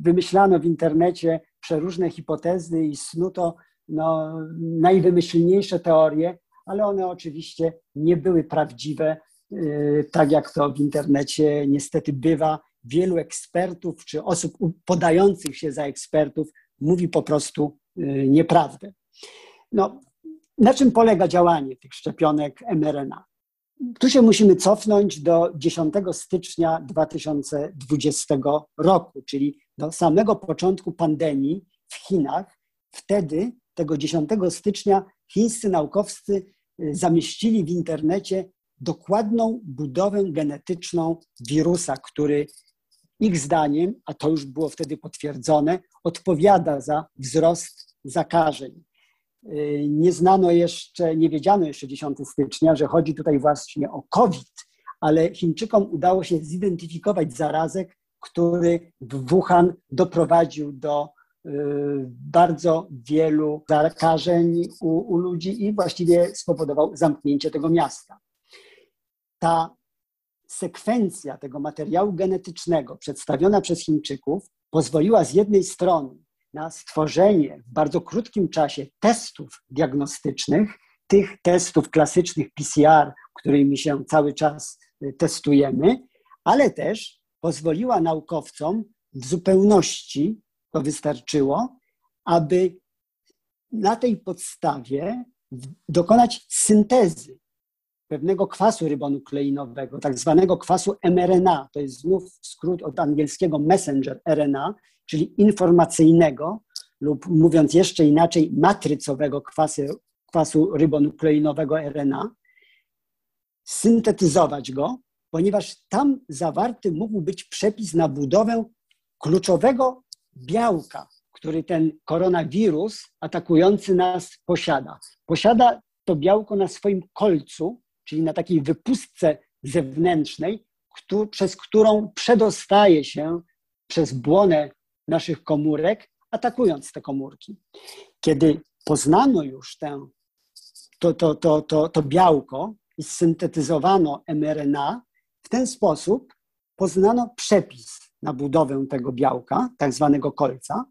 Wymyślano 0.03 0.59
w 0.59 0.65
internecie 0.65 1.41
przeróżne 1.61 2.11
hipotezy 2.11 2.85
i 2.85 2.97
snuto 2.97 3.57
no, 3.89 4.39
najwymyślniejsze 4.61 5.81
teorie, 5.81 6.39
ale 6.67 6.87
one 6.87 7.07
oczywiście 7.07 7.73
nie 7.95 8.17
były 8.17 8.45
prawdziwe, 8.45 9.17
yy, 9.51 10.09
tak 10.13 10.31
jak 10.31 10.53
to 10.53 10.73
w 10.73 10.79
internecie 10.81 11.67
niestety 11.69 12.13
bywa 12.13 12.59
wielu 12.85 13.19
ekspertów 13.19 14.05
czy 14.05 14.25
osób 14.25 14.53
podających 14.85 15.57
się 15.57 15.73
za 15.73 15.85
ekspertów 15.85 16.49
mówi 16.81 17.09
po 17.09 17.23
prostu 17.23 17.79
y, 17.99 18.27
nieprawdę. 18.29 18.93
No, 19.73 20.01
na 20.59 20.75
czym 20.75 20.93
polega 20.93 21.29
działanie 21.29 21.77
tych 21.77 21.95
szczepionek 21.95 22.61
mRNA? 22.75 23.25
Tu 24.01 24.11
się 24.11 24.23
musimy 24.23 24.57
cofnąć 24.57 25.21
do 25.21 25.53
10 25.57 25.95
stycznia 26.13 26.81
2020 26.81 28.39
roku, 28.79 29.23
czyli 29.23 29.59
do 29.79 29.93
samego 29.93 30.37
początku 30.37 30.93
pandemii 30.93 31.65
w 31.89 31.95
Chinach. 31.95 32.59
Wtedy, 32.91 33.53
tego 33.75 33.99
10 33.99 34.31
stycznia, 34.49 35.05
chińscy 35.33 35.69
naukowcy 35.69 36.47
y, 36.83 36.95
zamieścili 36.95 37.65
w 37.65 37.69
internecie 37.69 38.51
dokładną 38.81 39.61
budowę 39.65 40.25
genetyczną 40.25 41.17
wirusa, 41.49 41.97
który 41.97 42.47
ich 43.21 43.39
zdaniem, 43.39 43.95
a 44.07 44.15
to 44.15 44.29
już 44.31 44.45
było 44.45 44.69
wtedy 44.69 44.97
potwierdzone, 44.97 45.79
odpowiada 46.05 46.81
za 46.81 47.07
wzrost 47.17 47.97
zakażeń. 48.05 48.85
Y, 49.49 49.87
nie 49.89 50.13
znano 50.13 50.51
jeszcze, 50.51 51.17
nie 51.17 51.31
wiedziano 51.31 51.67
jeszcze 51.67 51.89
10 51.89 52.19
stycznia, 52.33 52.77
że 52.77 52.87
chodzi 52.87 53.15
tutaj 53.15 53.39
właśnie 53.39 53.91
o 53.91 54.03
COVID, 54.03 54.53
ale 55.01 55.35
Chińczykom 55.35 55.89
udało 55.93 56.25
się 56.25 56.39
zidentyfikować 56.39 57.33
zarazek, 57.33 57.97
który 58.21 58.93
w 59.01 59.29
Wuhan 59.29 59.75
doprowadził 59.91 60.73
do 60.73 61.09
bardzo 62.09 62.89
wielu 62.91 63.65
zakażeń 63.69 64.63
u, 64.81 65.13
u 65.13 65.17
ludzi 65.17 65.65
i 65.65 65.75
właściwie 65.75 66.35
spowodował 66.35 66.97
zamknięcie 66.97 67.51
tego 67.51 67.69
miasta. 67.69 68.19
Ta 69.39 69.77
sekwencja 70.49 71.39
tego 71.39 71.61
materiału 71.61 72.13
genetycznego 72.13 72.97
przedstawiona 72.97 73.61
przez 73.61 73.85
Chińczyków 73.85 74.51
pozwoliła 74.71 75.25
z 75.25 75.35
jednej 75.35 75.65
strony 75.65 76.25
na 76.55 76.71
stworzenie 76.71 77.63
w 77.67 77.73
bardzo 77.73 78.01
krótkim 78.01 78.49
czasie 78.49 78.87
testów 79.01 79.63
diagnostycznych, 79.71 80.71
tych 81.07 81.43
testów 81.43 81.91
klasycznych 81.91 82.49
PCR, 82.55 83.13
którymi 83.41 83.79
się 83.79 84.05
cały 84.05 84.33
czas 84.33 84.79
y, 85.03 85.13
testujemy, 85.13 85.99
ale 86.45 86.71
też 86.71 87.21
pozwoliła 87.41 88.01
naukowcom 88.01 88.85
w 89.13 89.27
zupełności, 89.27 90.41
to 90.75 90.83
wystarczyło, 90.83 91.77
aby 92.25 92.77
na 93.73 93.97
tej 93.97 94.17
podstawie 94.17 95.25
dokonać 95.89 96.47
syntezy 96.49 97.39
pewnego 98.09 98.47
kwasu 98.47 98.89
rybonukleinowego, 98.89 99.99
tak 99.99 100.19
zwanego 100.19 100.57
kwasu 100.57 100.95
mRNA. 101.05 101.69
To 101.73 101.81
jest 101.81 102.01
znów 102.01 102.39
skrót 102.43 102.83
od 102.83 103.01
angielskiego 103.01 103.59
messenger 103.59 104.21
RNA, 104.29 104.75
czyli 105.07 105.41
informacyjnego 105.41 106.61
lub 107.01 107.27
mówiąc 107.27 107.75
jeszcze 107.75 108.05
inaczej, 108.05 108.53
matrycowego 108.57 109.43
kwasu, 109.43 109.83
kwasu 110.27 110.77
rybonukleinowego 110.77 111.81
RNA, 111.81 112.35
syntetyzować 113.65 114.73
go, 114.73 114.99
ponieważ 115.31 115.87
tam 115.89 116.21
zawarty 116.29 116.93
mógł 116.93 117.21
być 117.21 117.45
przepis 117.45 117.95
na 117.95 118.09
budowę 118.09 118.65
kluczowego 119.19 120.04
białka, 120.37 121.09
który 121.33 121.65
ten 121.65 121.93
koronawirus 122.05 123.03
atakujący 123.21 123.95
nas 123.95 124.39
posiada. 124.47 124.99
Posiada 125.27 125.81
to 126.05 126.17
białko 126.17 126.57
na 126.57 126.69
swoim 126.69 127.03
kolcu, 127.13 127.81
czyli 128.05 128.23
na 128.23 128.33
takiej 128.33 128.63
wypustce 128.63 129.39
zewnętrznej, 129.63 130.67
przez 131.31 131.57
którą 131.57 132.13
przedostaje 132.15 133.05
się 133.05 133.41
przez 133.87 134.13
błonę 134.13 134.71
naszych 135.09 135.45
komórek, 135.45 136.11
atakując 136.31 136.93
te 136.93 137.01
komórki. 137.01 137.57
Kiedy 138.21 138.61
poznano 138.85 139.43
już 139.43 139.77
tę, 139.79 140.07
to, 140.99 141.15
to, 141.15 141.35
to, 141.35 141.63
to, 141.63 141.89
to 141.89 142.03
białko 142.03 142.75
i 142.99 143.03
syntetyzowano 143.03 144.23
mRNA, 144.29 145.03
w 145.43 145.49
ten 145.49 145.67
sposób 145.67 146.35
poznano 146.77 147.35
przepis 147.37 148.04
na 148.25 148.33
budowę 148.33 148.87
tego 148.87 149.13
białka, 149.13 149.69
tak 149.79 149.93
zwanego 149.93 150.33
kolca, 150.33 150.85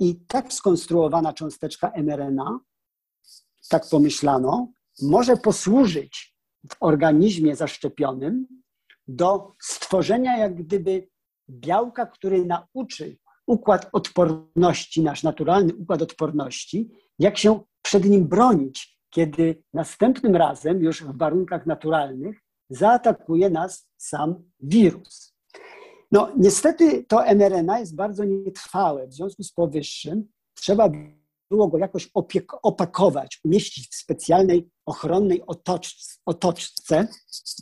i 0.00 0.16
tak 0.16 0.52
skonstruowana 0.52 1.32
cząsteczka 1.32 1.92
mRNA, 1.96 2.60
tak 3.68 3.88
pomyślano, 3.90 4.68
może 5.02 5.36
posłużyć 5.36 6.36
w 6.70 6.76
organizmie 6.80 7.56
zaszczepionym 7.56 8.46
do 9.08 9.52
stworzenia 9.62 10.38
jak 10.38 10.54
gdyby 10.54 11.08
białka, 11.50 12.06
który 12.06 12.44
nauczy 12.44 13.16
układ 13.46 13.88
odporności, 13.92 15.02
nasz 15.02 15.22
naturalny 15.22 15.74
układ 15.74 16.02
odporności, 16.02 16.90
jak 17.18 17.38
się 17.38 17.60
przed 17.82 18.04
nim 18.04 18.28
bronić, 18.28 18.98
kiedy 19.10 19.62
następnym 19.72 20.36
razem, 20.36 20.82
już 20.82 21.04
w 21.04 21.18
warunkach 21.18 21.66
naturalnych, 21.66 22.40
zaatakuje 22.70 23.50
nas 23.50 23.88
sam 23.96 24.50
wirus. 24.60 25.33
No, 26.14 26.32
niestety 26.36 27.04
to 27.04 27.34
mRNA 27.34 27.78
jest 27.78 27.96
bardzo 27.96 28.24
nietrwałe. 28.24 29.08
W 29.08 29.14
związku 29.14 29.42
z 29.42 29.52
powyższym 29.52 30.28
trzeba 30.54 30.90
było 31.50 31.68
go 31.68 31.78
jakoś 31.78 32.10
opakować, 32.62 33.40
umieścić 33.44 33.88
w 33.88 33.94
specjalnej 33.94 34.70
ochronnej 34.86 35.42
otoczce, 35.46 36.14
otoczce, 36.26 37.08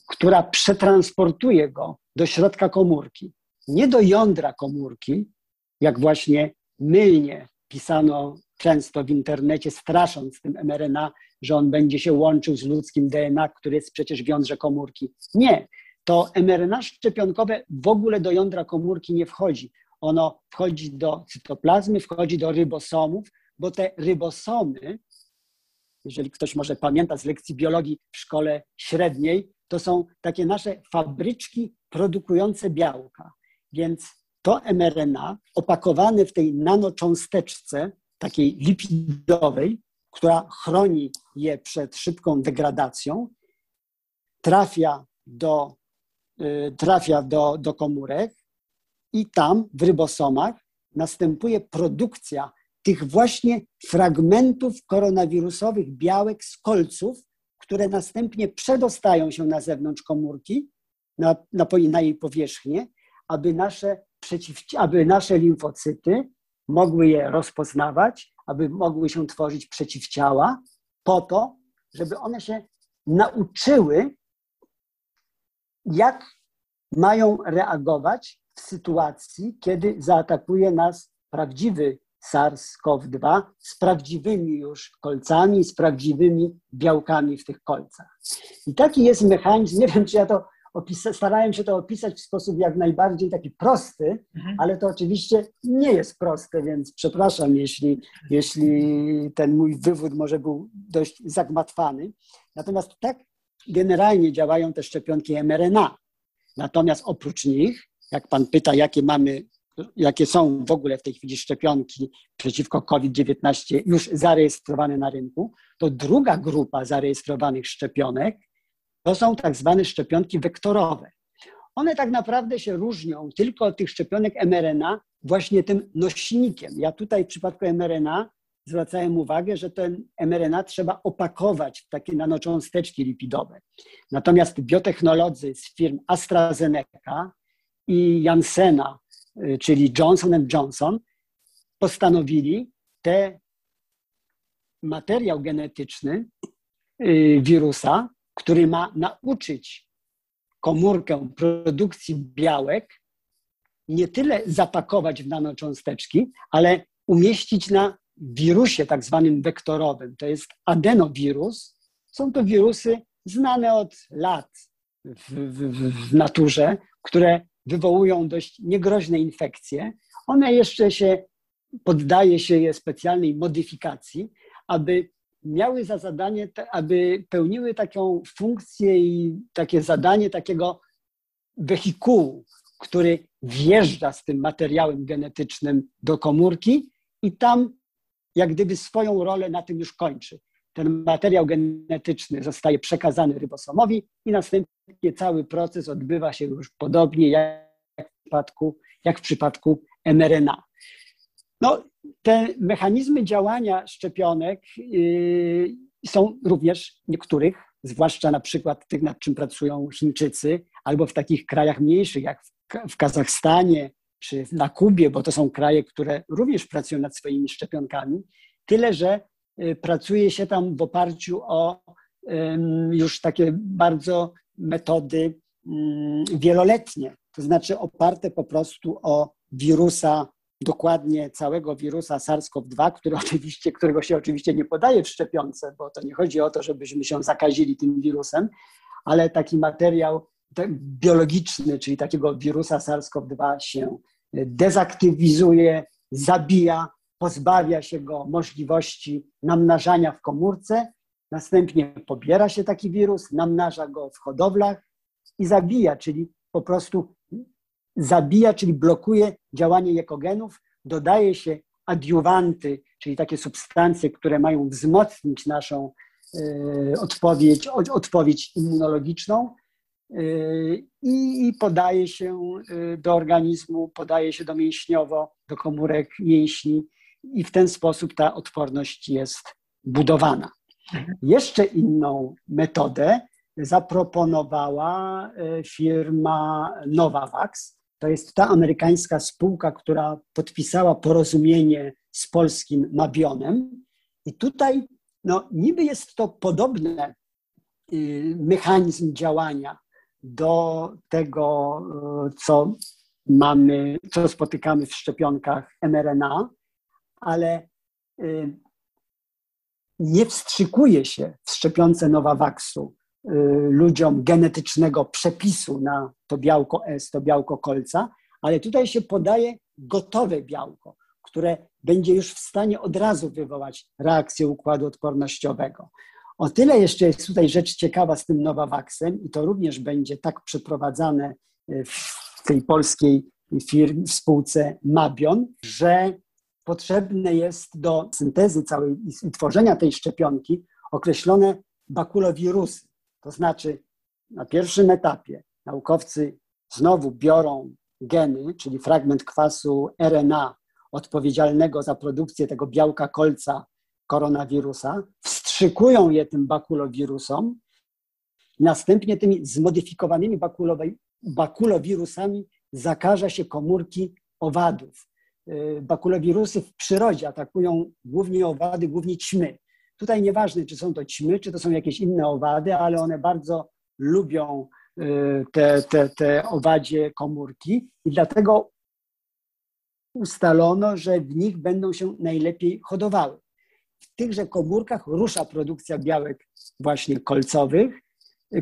która 0.09 0.43
przetransportuje 0.43 1.69
go 1.69 1.99
do 2.17 2.27
środka 2.27 2.69
komórki. 2.69 3.33
Nie 3.69 3.89
do 3.89 4.01
jądra 4.01 4.53
komórki, 4.53 5.31
jak 5.81 6.01
właśnie 6.01 6.55
mylnie 6.79 7.49
pisano 7.69 8.37
często 8.59 9.05
w 9.05 9.11
internecie, 9.11 9.71
strasząc 9.71 10.41
tym 10.41 10.59
mRNA, 10.65 11.13
że 11.43 11.57
on 11.57 11.71
będzie 11.71 11.99
się 11.99 12.13
łączył 12.13 12.57
z 12.57 12.63
ludzkim 12.63 13.09
DNA, 13.09 13.49
który 13.49 13.77
jest 13.77 13.93
przecież 13.93 14.23
w 14.23 14.29
jądrze 14.29 14.57
komórki. 14.57 15.13
Nie, 15.35 15.69
to 16.05 16.31
mRNA 16.35 16.83
szczepionkowe 16.83 17.65
w 17.71 17.89
ogóle 17.89 18.21
do 18.21 18.31
jądra 18.31 18.65
komórki 18.65 19.15
nie 19.15 19.27
wchodzi. 19.27 19.73
Ono 20.01 20.43
wchodzi 20.51 20.93
do 20.93 21.25
cytoplazmy, 21.29 22.01
wchodzi 22.01 22.39
do 22.39 22.53
rybosomów, 22.53 23.29
bo 23.59 23.71
te 23.71 23.91
rybosomy, 23.97 24.99
jeżeli 26.05 26.31
ktoś 26.31 26.57
może 26.57 26.77
pamięta 26.77 27.17
z 27.17 27.25
lekcji 27.25 27.55
biologii 27.55 27.99
w 28.13 28.17
szkole 28.17 28.63
średniej, 28.77 29.53
to 29.69 29.79
są 29.79 30.05
takie 30.21 30.47
nasze 30.47 30.83
fabryczki 30.93 31.75
produkujące 31.91 32.71
białka. 32.71 33.33
Więc 33.73 34.25
to 34.43 34.61
mRNA 34.75 35.39
opakowane 35.55 36.27
w 36.27 36.33
tej 36.33 36.55
nanocząsteczce, 36.55 37.93
takiej 38.19 38.57
lipidowej, 38.57 39.81
która 40.11 40.49
chroni 40.65 41.13
je 41.37 41.59
przed 41.59 41.97
szybką 41.97 42.43
degradacją, 42.43 43.29
trafia 44.41 45.05
do, 45.27 45.75
trafia 46.79 47.23
do, 47.23 47.59
do 47.59 47.75
komórek 47.75 48.35
i 49.13 49.31
tam 49.31 49.65
w 49.75 49.83
rybosomach 49.83 50.55
następuje 50.95 51.61
produkcja 51.61 52.53
tych 52.83 53.05
właśnie 53.05 53.61
fragmentów 53.87 54.77
koronawirusowych 54.87 55.91
białek 55.97 56.45
z 56.45 56.59
kolców, 56.59 57.19
które 57.59 57.89
następnie 57.89 58.49
przedostają 58.49 59.31
się 59.31 59.45
na 59.45 59.61
zewnątrz 59.61 60.03
komórki, 60.03 60.69
na, 61.19 61.37
na, 61.53 61.67
na 61.89 62.01
jej 62.01 62.15
powierzchnię, 62.15 62.87
aby 63.29 63.55
nasze, 63.55 64.03
przeciw, 64.21 64.59
aby 64.77 65.07
nasze 65.07 65.39
limfocyty 65.39 66.31
mogły 66.69 67.07
je 67.07 67.31
rozpoznawać, 67.31 68.35
aby 68.47 68.69
mogły 68.69 69.09
się 69.09 69.27
tworzyć 69.27 69.67
przeciwciała, 69.67 70.63
po 71.03 71.21
to, 71.21 71.57
żeby 71.95 72.19
one 72.19 72.41
się 72.41 72.67
nauczyły, 73.07 74.15
jak 75.85 76.25
mają 76.97 77.39
reagować 77.47 78.41
w 78.55 78.61
sytuacji, 78.61 79.57
kiedy 79.61 79.95
zaatakuje 79.99 80.71
nas 80.71 81.13
prawdziwy 81.31 81.99
SARS-CoV-2 82.31 83.43
z 83.59 83.79
prawdziwymi 83.79 84.59
już 84.59 84.93
kolcami, 85.01 85.65
z 85.65 85.75
prawdziwymi 85.75 86.61
białkami 86.75 87.39
w 87.39 87.45
tych 87.45 87.63
kolcach. 87.63 88.19
I 88.67 88.75
taki 88.75 89.05
jest 89.05 89.23
mechanizm, 89.23 89.81
nie 89.81 89.89
wiem, 89.89 90.05
czy 90.05 90.17
ja 90.17 90.27
to 90.27 90.45
opisa- 90.75 91.13
starałem 91.13 91.53
się 91.53 91.65
to 91.65 91.77
opisać 91.77 92.15
w 92.15 92.25
sposób 92.25 92.59
jak 92.59 92.77
najbardziej 92.77 93.31
taki 93.31 93.51
prosty, 93.51 94.25
mhm. 94.37 94.57
ale 94.59 94.77
to 94.77 94.87
oczywiście 94.87 95.47
nie 95.65 95.93
jest 95.93 96.19
proste, 96.19 96.63
więc 96.63 96.93
przepraszam, 96.93 97.57
jeśli, 97.57 98.03
jeśli 98.31 99.31
ten 99.35 99.57
mój 99.57 99.81
wywód 99.81 100.15
może 100.15 100.39
był 100.39 100.69
dość 100.75 101.23
zagmatwany. 101.27 102.13
Natomiast 102.57 102.91
tak 103.01 103.17
generalnie 103.69 104.33
działają 104.33 104.73
te 104.73 104.83
szczepionki 104.83 105.43
mRNA. 105.43 105.97
Natomiast 106.57 107.03
oprócz 107.07 107.45
nich, 107.45 107.89
jak 108.13 108.29
pan 108.29 108.47
pyta, 108.47 108.75
jakie 108.75 109.03
mamy 109.03 109.45
jakie 109.97 110.27
są 110.27 110.65
w 110.65 110.71
ogóle 110.71 110.99
w 110.99 111.03
tej 111.03 111.15
chwili 111.15 111.37
szczepionki 111.37 112.11
przeciwko 112.37 112.83
COVID-19 112.83 113.83
już 113.87 114.11
zarejestrowane 114.13 114.99
na 114.99 115.11
rynku, 115.11 115.53
to 115.79 115.91
druga 115.91 116.37
grupa 116.37 116.85
zarejestrowanych 116.85 117.67
szczepionek 117.67 118.39
to 119.03 119.15
są 119.15 119.37
tak 119.37 119.57
zwane 119.57 119.85
szczepionki 119.85 120.39
wektorowe. 120.39 121.11
One 121.75 121.95
tak 121.95 122.11
naprawdę 122.11 122.59
się 122.59 122.77
różnią 122.77 123.29
tylko 123.37 123.65
od 123.65 123.77
tych 123.77 123.91
szczepionek 123.91 124.35
mRNA 124.47 125.01
właśnie 125.23 125.63
tym 125.63 125.91
nośnikiem. 125.95 126.73
Ja 126.77 126.93
tutaj 126.93 127.25
w 127.25 127.29
przypadku 127.29 127.67
mRNA 127.67 128.31
zwracałem 128.65 129.19
uwagę, 129.19 129.57
że 129.57 129.71
ten 129.71 130.09
mRNA 130.21 130.65
trzeba 130.65 131.01
opakować 131.05 131.81
w 131.81 131.89
takie 131.89 132.13
nanocząsteczki 132.13 133.05
lipidowe. 133.05 133.61
Natomiast 134.11 134.61
biotechnolodzy 134.61 135.55
z 135.55 135.75
firm 135.75 135.99
AstraZeneca 136.07 137.33
i 137.87 138.23
Janssena, 138.23 138.99
y, 139.37 139.59
czyli 139.59 139.93
Johnson 139.99 140.49
Johnson, 140.53 140.99
postanowili 141.79 142.71
te 143.03 143.41
materiał 144.83 145.41
genetyczny 145.41 146.29
y, 147.03 147.41
wirusa 147.43 148.09
który 148.35 148.67
ma 148.67 148.93
nauczyć 148.97 149.89
komórkę 150.61 151.29
produkcji 151.37 152.15
białek, 152.17 153.01
nie 153.89 154.09
tyle 154.09 154.43
zapakować 154.47 155.23
w 155.23 155.29
nanocząsteczki, 155.29 156.33
ale 156.51 156.85
umieścić 157.07 157.71
na 157.71 157.99
wirusie 158.23 158.87
tak 158.87 159.05
zwanym 159.05 159.43
wektorowym. 159.43 160.17
To 160.17 160.27
jest 160.27 160.51
adenowirus. 160.67 161.77
Są 162.07 162.33
to 162.33 162.45
wirusy 162.45 163.01
znane 163.25 163.75
od 163.75 163.97
lat 164.11 164.51
w, 165.05 165.31
w, 165.31 166.11
w 166.11 166.15
naturze, 166.15 166.77
które 167.03 167.41
wywołują 167.67 168.29
dość 168.29 168.59
niegroźne 168.59 169.19
infekcje. 169.19 169.93
One 170.27 170.53
jeszcze 170.53 170.91
się 170.91 171.25
poddaje 171.85 172.39
się 172.39 172.59
je 172.59 172.75
specjalnej 172.75 173.35
modyfikacji, 173.35 174.31
aby 174.67 175.09
miały 175.45 175.85
za 175.85 175.99
zadanie, 175.99 176.49
aby 176.73 177.25
pełniły 177.29 177.75
taką 177.75 178.23
funkcję 178.37 178.99
i 178.99 179.41
takie 179.53 179.83
zadanie 179.83 180.31
takiego 180.31 180.81
wehikułu, 181.57 182.45
który 182.79 183.27
wjeżdża 183.43 184.13
z 184.13 184.25
tym 184.25 184.41
materiałem 184.41 185.05
genetycznym 185.05 185.89
do 186.03 186.19
komórki 186.19 186.91
i 187.23 187.37
tam 187.37 187.73
jak 188.35 188.53
gdyby 188.53 188.77
swoją 188.77 189.25
rolę 189.25 189.51
na 189.51 189.63
tym 189.63 189.79
już 189.79 189.93
kończy. 189.93 190.41
Ten 190.73 191.03
materiał 191.03 191.47
genetyczny 191.47 192.43
zostaje 192.43 192.79
przekazany 192.79 193.39
rybosomowi 193.39 194.09
i 194.27 194.33
następnie 194.33 195.13
cały 195.17 195.45
proces 195.45 195.89
odbywa 195.89 196.33
się 196.33 196.45
już 196.45 196.71
podobnie 196.79 197.29
jak 197.29 197.73
w 197.99 198.23
przypadku, 198.23 198.79
jak 199.05 199.19
w 199.19 199.23
przypadku 199.23 199.83
mRNA. 200.05 200.63
No, 201.61 201.85
te 202.23 202.49
mechanizmy 202.61 203.25
działania 203.25 203.87
szczepionek 203.87 204.61
yy, 204.77 205.77
są 206.07 206.39
również 206.45 206.95
niektórych, 207.09 207.57
zwłaszcza 207.85 208.31
na 208.31 208.41
przykład 208.41 208.89
tych, 208.89 209.03
nad 209.03 209.19
czym 209.19 209.35
pracują 209.35 209.89
Chińczycy, 209.95 210.65
albo 210.85 211.07
w 211.07 211.13
takich 211.13 211.47
krajach 211.47 211.81
mniejszych, 211.81 212.23
jak 212.23 212.43
w 212.89 212.97
Kazachstanie 212.97 213.91
czy 214.23 214.45
na 214.53 214.69
Kubie, 214.69 215.11
bo 215.11 215.23
to 215.23 215.33
są 215.33 215.51
kraje, 215.51 215.85
które 215.85 216.25
również 216.29 216.67
pracują 216.67 217.01
nad 217.01 217.17
swoimi 217.17 217.49
szczepionkami. 217.49 218.23
Tyle, 218.67 218.93
że 218.93 219.21
yy, 219.57 219.77
pracuje 219.77 220.31
się 220.31 220.47
tam 220.47 220.77
w 220.77 220.83
oparciu 220.83 221.43
o 221.43 221.83
już 222.91 223.21
takie 223.21 223.53
bardzo 223.59 224.33
metody 224.59 225.41
wieloletnie, 226.35 227.17
to 227.35 227.43
znaczy 227.43 227.79
oparte 227.79 228.31
po 228.31 228.45
prostu 228.45 228.99
o 229.03 229.35
wirusa 229.53 230.29
dokładnie 230.61 231.31
całego 231.31 231.77
wirusa 231.77 232.17
SARS-CoV-2, 232.19 232.93
który 232.93 233.17
oczywiście, 233.27 233.73
którego 233.73 234.03
się 234.03 234.17
oczywiście 234.17 234.55
nie 234.55 234.65
podaje 234.65 235.03
w 235.03 235.09
szczepionce, 235.09 235.75
bo 235.79 235.91
to 235.91 236.01
nie 236.01 236.15
chodzi 236.15 236.41
o 236.41 236.51
to, 236.51 236.63
żebyśmy 236.63 237.05
się 237.05 237.23
zakazili 237.23 237.77
tym 237.77 238.01
wirusem, 238.01 238.49
ale 239.05 239.31
taki 239.31 239.59
materiał 239.59 240.27
biologiczny, 240.79 241.79
czyli 241.79 241.97
takiego 241.97 242.37
wirusa 242.37 242.79
SARS-CoV-2 242.79 243.57
się 243.61 243.99
dezaktywizuje, 244.33 245.85
zabija, 246.11 246.89
pozbawia 247.19 247.83
się 247.83 248.01
go 248.01 248.25
możliwości 248.25 249.27
namnażania 249.43 250.13
w 250.13 250.21
komórce, 250.21 250.93
następnie 251.31 251.95
pobiera 252.07 252.49
się 252.49 252.65
taki 252.65 252.91
wirus, 252.91 253.33
namnaża 253.33 253.89
go 253.89 254.11
w 254.11 254.19
hodowlach 254.19 254.89
i 255.39 255.47
zabija, 255.47 255.97
czyli 255.97 256.33
po 256.53 256.63
prostu 256.63 257.15
zabija, 257.97 258.55
czyli 258.55 258.75
blokuje 258.75 259.37
działanie 259.53 259.93
jekogenów, 259.93 260.63
dodaje 260.85 261.35
się 261.35 261.59
adiuwanty, 261.87 262.83
czyli 262.99 263.17
takie 263.17 263.37
substancje, 263.37 264.11
które 264.11 264.39
mają 264.39 264.69
wzmocnić 264.69 265.47
naszą 265.47 265.93
e, 266.35 267.01
odpowiedź, 267.01 267.69
odpowiedź 267.93 268.57
immunologiczną 268.57 269.55
e, 270.15 270.23
i 271.03 271.53
podaje 271.61 272.09
się 272.09 272.39
e, 272.71 272.97
do 272.97 273.15
organizmu, 273.15 273.89
podaje 273.89 274.33
się 274.33 274.45
do 274.45 274.55
mięśniowo, 274.55 275.33
do 275.49 275.57
komórek 275.57 276.11
mięśni 276.21 276.87
i 277.35 277.45
w 277.45 277.51
ten 277.51 277.69
sposób 277.69 278.15
ta 278.15 278.35
odporność 278.35 279.09
jest 279.09 279.55
budowana. 279.85 280.51
Mhm. 280.95 281.19
Jeszcze 281.23 281.65
inną 281.65 282.35
metodę 282.49 283.21
zaproponowała 283.57 285.31
firma 285.67 286.71
Novavax, 286.87 287.79
to 288.03 288.09
jest 288.09 288.35
ta 288.35 288.49
amerykańska 288.49 289.21
spółka, 289.21 289.73
która 289.73 290.21
podpisała 290.33 290.95
porozumienie 290.95 291.93
z 292.13 292.31
polskim 292.31 292.91
Mabionem. 292.93 293.85
I 294.27 294.35
tutaj 294.35 294.89
no, 295.25 295.49
niby 295.53 295.85
jest 295.85 296.15
to 296.15 296.29
podobny 296.29 297.15
y, 297.93 298.37
mechanizm 298.39 299.15
działania 299.15 299.79
do 300.23 300.93
tego, 301.09 301.79
y, 302.27 302.35
co 302.45 302.73
mamy, 303.27 303.99
co 304.13 304.29
spotykamy 304.29 304.87
w 304.87 304.95
szczepionkach 304.95 305.77
mRNA, 305.83 306.51
ale 307.21 307.69
y, 308.21 308.57
nie 309.99 310.27
wstrzykuje 310.27 311.05
się 311.05 311.35
w 311.45 311.51
szczepionce 311.51 312.09
Novavaxu 312.09 312.95
Y, 313.31 313.69
ludziom 313.71 314.25
genetycznego 314.25 315.05
przepisu 315.05 315.81
na 315.81 316.13
to 316.27 316.39
białko 316.39 316.87
S, 316.87 317.11
to 317.11 317.21
białko 317.21 317.59
kolca, 317.59 318.09
ale 318.43 318.61
tutaj 318.61 318.87
się 318.87 319.03
podaje 319.03 319.55
gotowe 319.79 320.43
białko, 320.43 320.97
które 321.23 321.67
będzie 321.83 322.15
już 322.15 322.35
w 322.35 322.39
stanie 322.39 322.81
od 322.81 322.97
razu 322.97 323.31
wywołać 323.31 323.87
reakcję 323.99 324.49
układu 324.49 324.87
odpornościowego. 324.87 325.89
O 326.39 326.51
tyle 326.51 326.79
jeszcze 326.79 327.07
jest 327.07 327.27
tutaj 327.27 327.49
rzecz 327.49 327.77
ciekawa 327.77 328.17
z 328.17 328.27
tym 328.27 328.43
Novavaxem 328.43 329.23
i 329.23 329.31
to 329.31 329.47
również 329.47 329.79
będzie 329.79 330.17
tak 330.17 330.45
przeprowadzane 330.45 331.35
y, 331.71 331.85
w 331.87 332.43
tej 332.45 332.63
polskiej 332.63 333.33
firmie, 333.71 334.05
w 334.05 334.13
spółce 334.13 334.79
Mabion, 334.85 335.47
że 335.63 336.19
potrzebne 336.65 337.35
jest 337.35 337.81
do 337.81 338.11
syntezy 338.15 338.63
całej 338.63 338.97
i 339.23 339.31
tworzenia 339.31 339.77
tej 339.77 339.93
szczepionki 339.93 340.65
określone 340.93 341.63
bakulowirusy. 341.89 342.87
To 343.21 343.31
znaczy 343.31 343.83
na 344.31 344.45
pierwszym 344.45 344.91
etapie 344.91 345.45
naukowcy 345.67 346.39
znowu 346.75 347.11
biorą 347.11 347.75
geny, 348.01 348.55
czyli 348.55 348.79
fragment 348.79 349.25
kwasu 349.25 349.89
RNA 349.99 350.57
odpowiedzialnego 350.93 351.83
za 351.83 351.95
produkcję 351.95 352.47
tego 352.47 352.67
białka 352.67 353.09
kolca 353.09 353.67
koronawirusa, 354.07 355.03
wstrzykują 355.63 356.11
je 356.11 356.27
tym 356.27 356.47
bakulowirusom, 356.47 357.61
następnie 358.61 359.17
tymi 359.17 359.47
zmodyfikowanymi 359.47 360.39
bakulowirusami 361.23 362.49
zakaża 362.73 363.31
się 363.31 363.45
komórki 363.45 364.15
owadów. 364.41 365.09
Y, 365.49 365.83
bakulowirusy 365.83 366.61
w 366.63 366.75
przyrodzie 366.75 367.29
atakują 367.29 367.93
głównie 368.05 368.47
owady, 368.47 368.89
głównie 368.89 369.17
ćmy. 369.17 369.59
Tutaj 369.97 370.23
nieważne, 370.23 370.65
czy 370.65 370.77
są 370.77 370.95
to 370.95 371.05
ćmy, 371.05 371.41
czy 371.41 371.53
to 371.53 371.59
są 371.59 371.71
jakieś 371.71 372.01
inne 372.01 372.27
owady, 372.27 372.77
ale 372.77 373.01
one 373.01 373.19
bardzo 373.19 373.71
lubią 373.99 374.69
y, 375.01 375.45
te, 375.53 375.83
te, 375.83 376.09
te 376.09 376.49
owadzie 376.49 377.11
komórki 377.11 377.89
i 378.05 378.11
dlatego 378.11 378.71
ustalono, 380.15 380.97
że 380.97 381.21
w 381.21 381.37
nich 381.37 381.57
będą 381.59 381.93
się 381.93 382.17
najlepiej 382.19 382.81
hodowały. 382.85 383.42
W 384.03 384.15
tychże 384.17 384.47
komórkach 384.47 385.07
rusza 385.07 385.45
produkcja 385.45 385.99
białek 385.99 386.49
właśnie 386.81 387.21
kolcowych, 387.21 387.95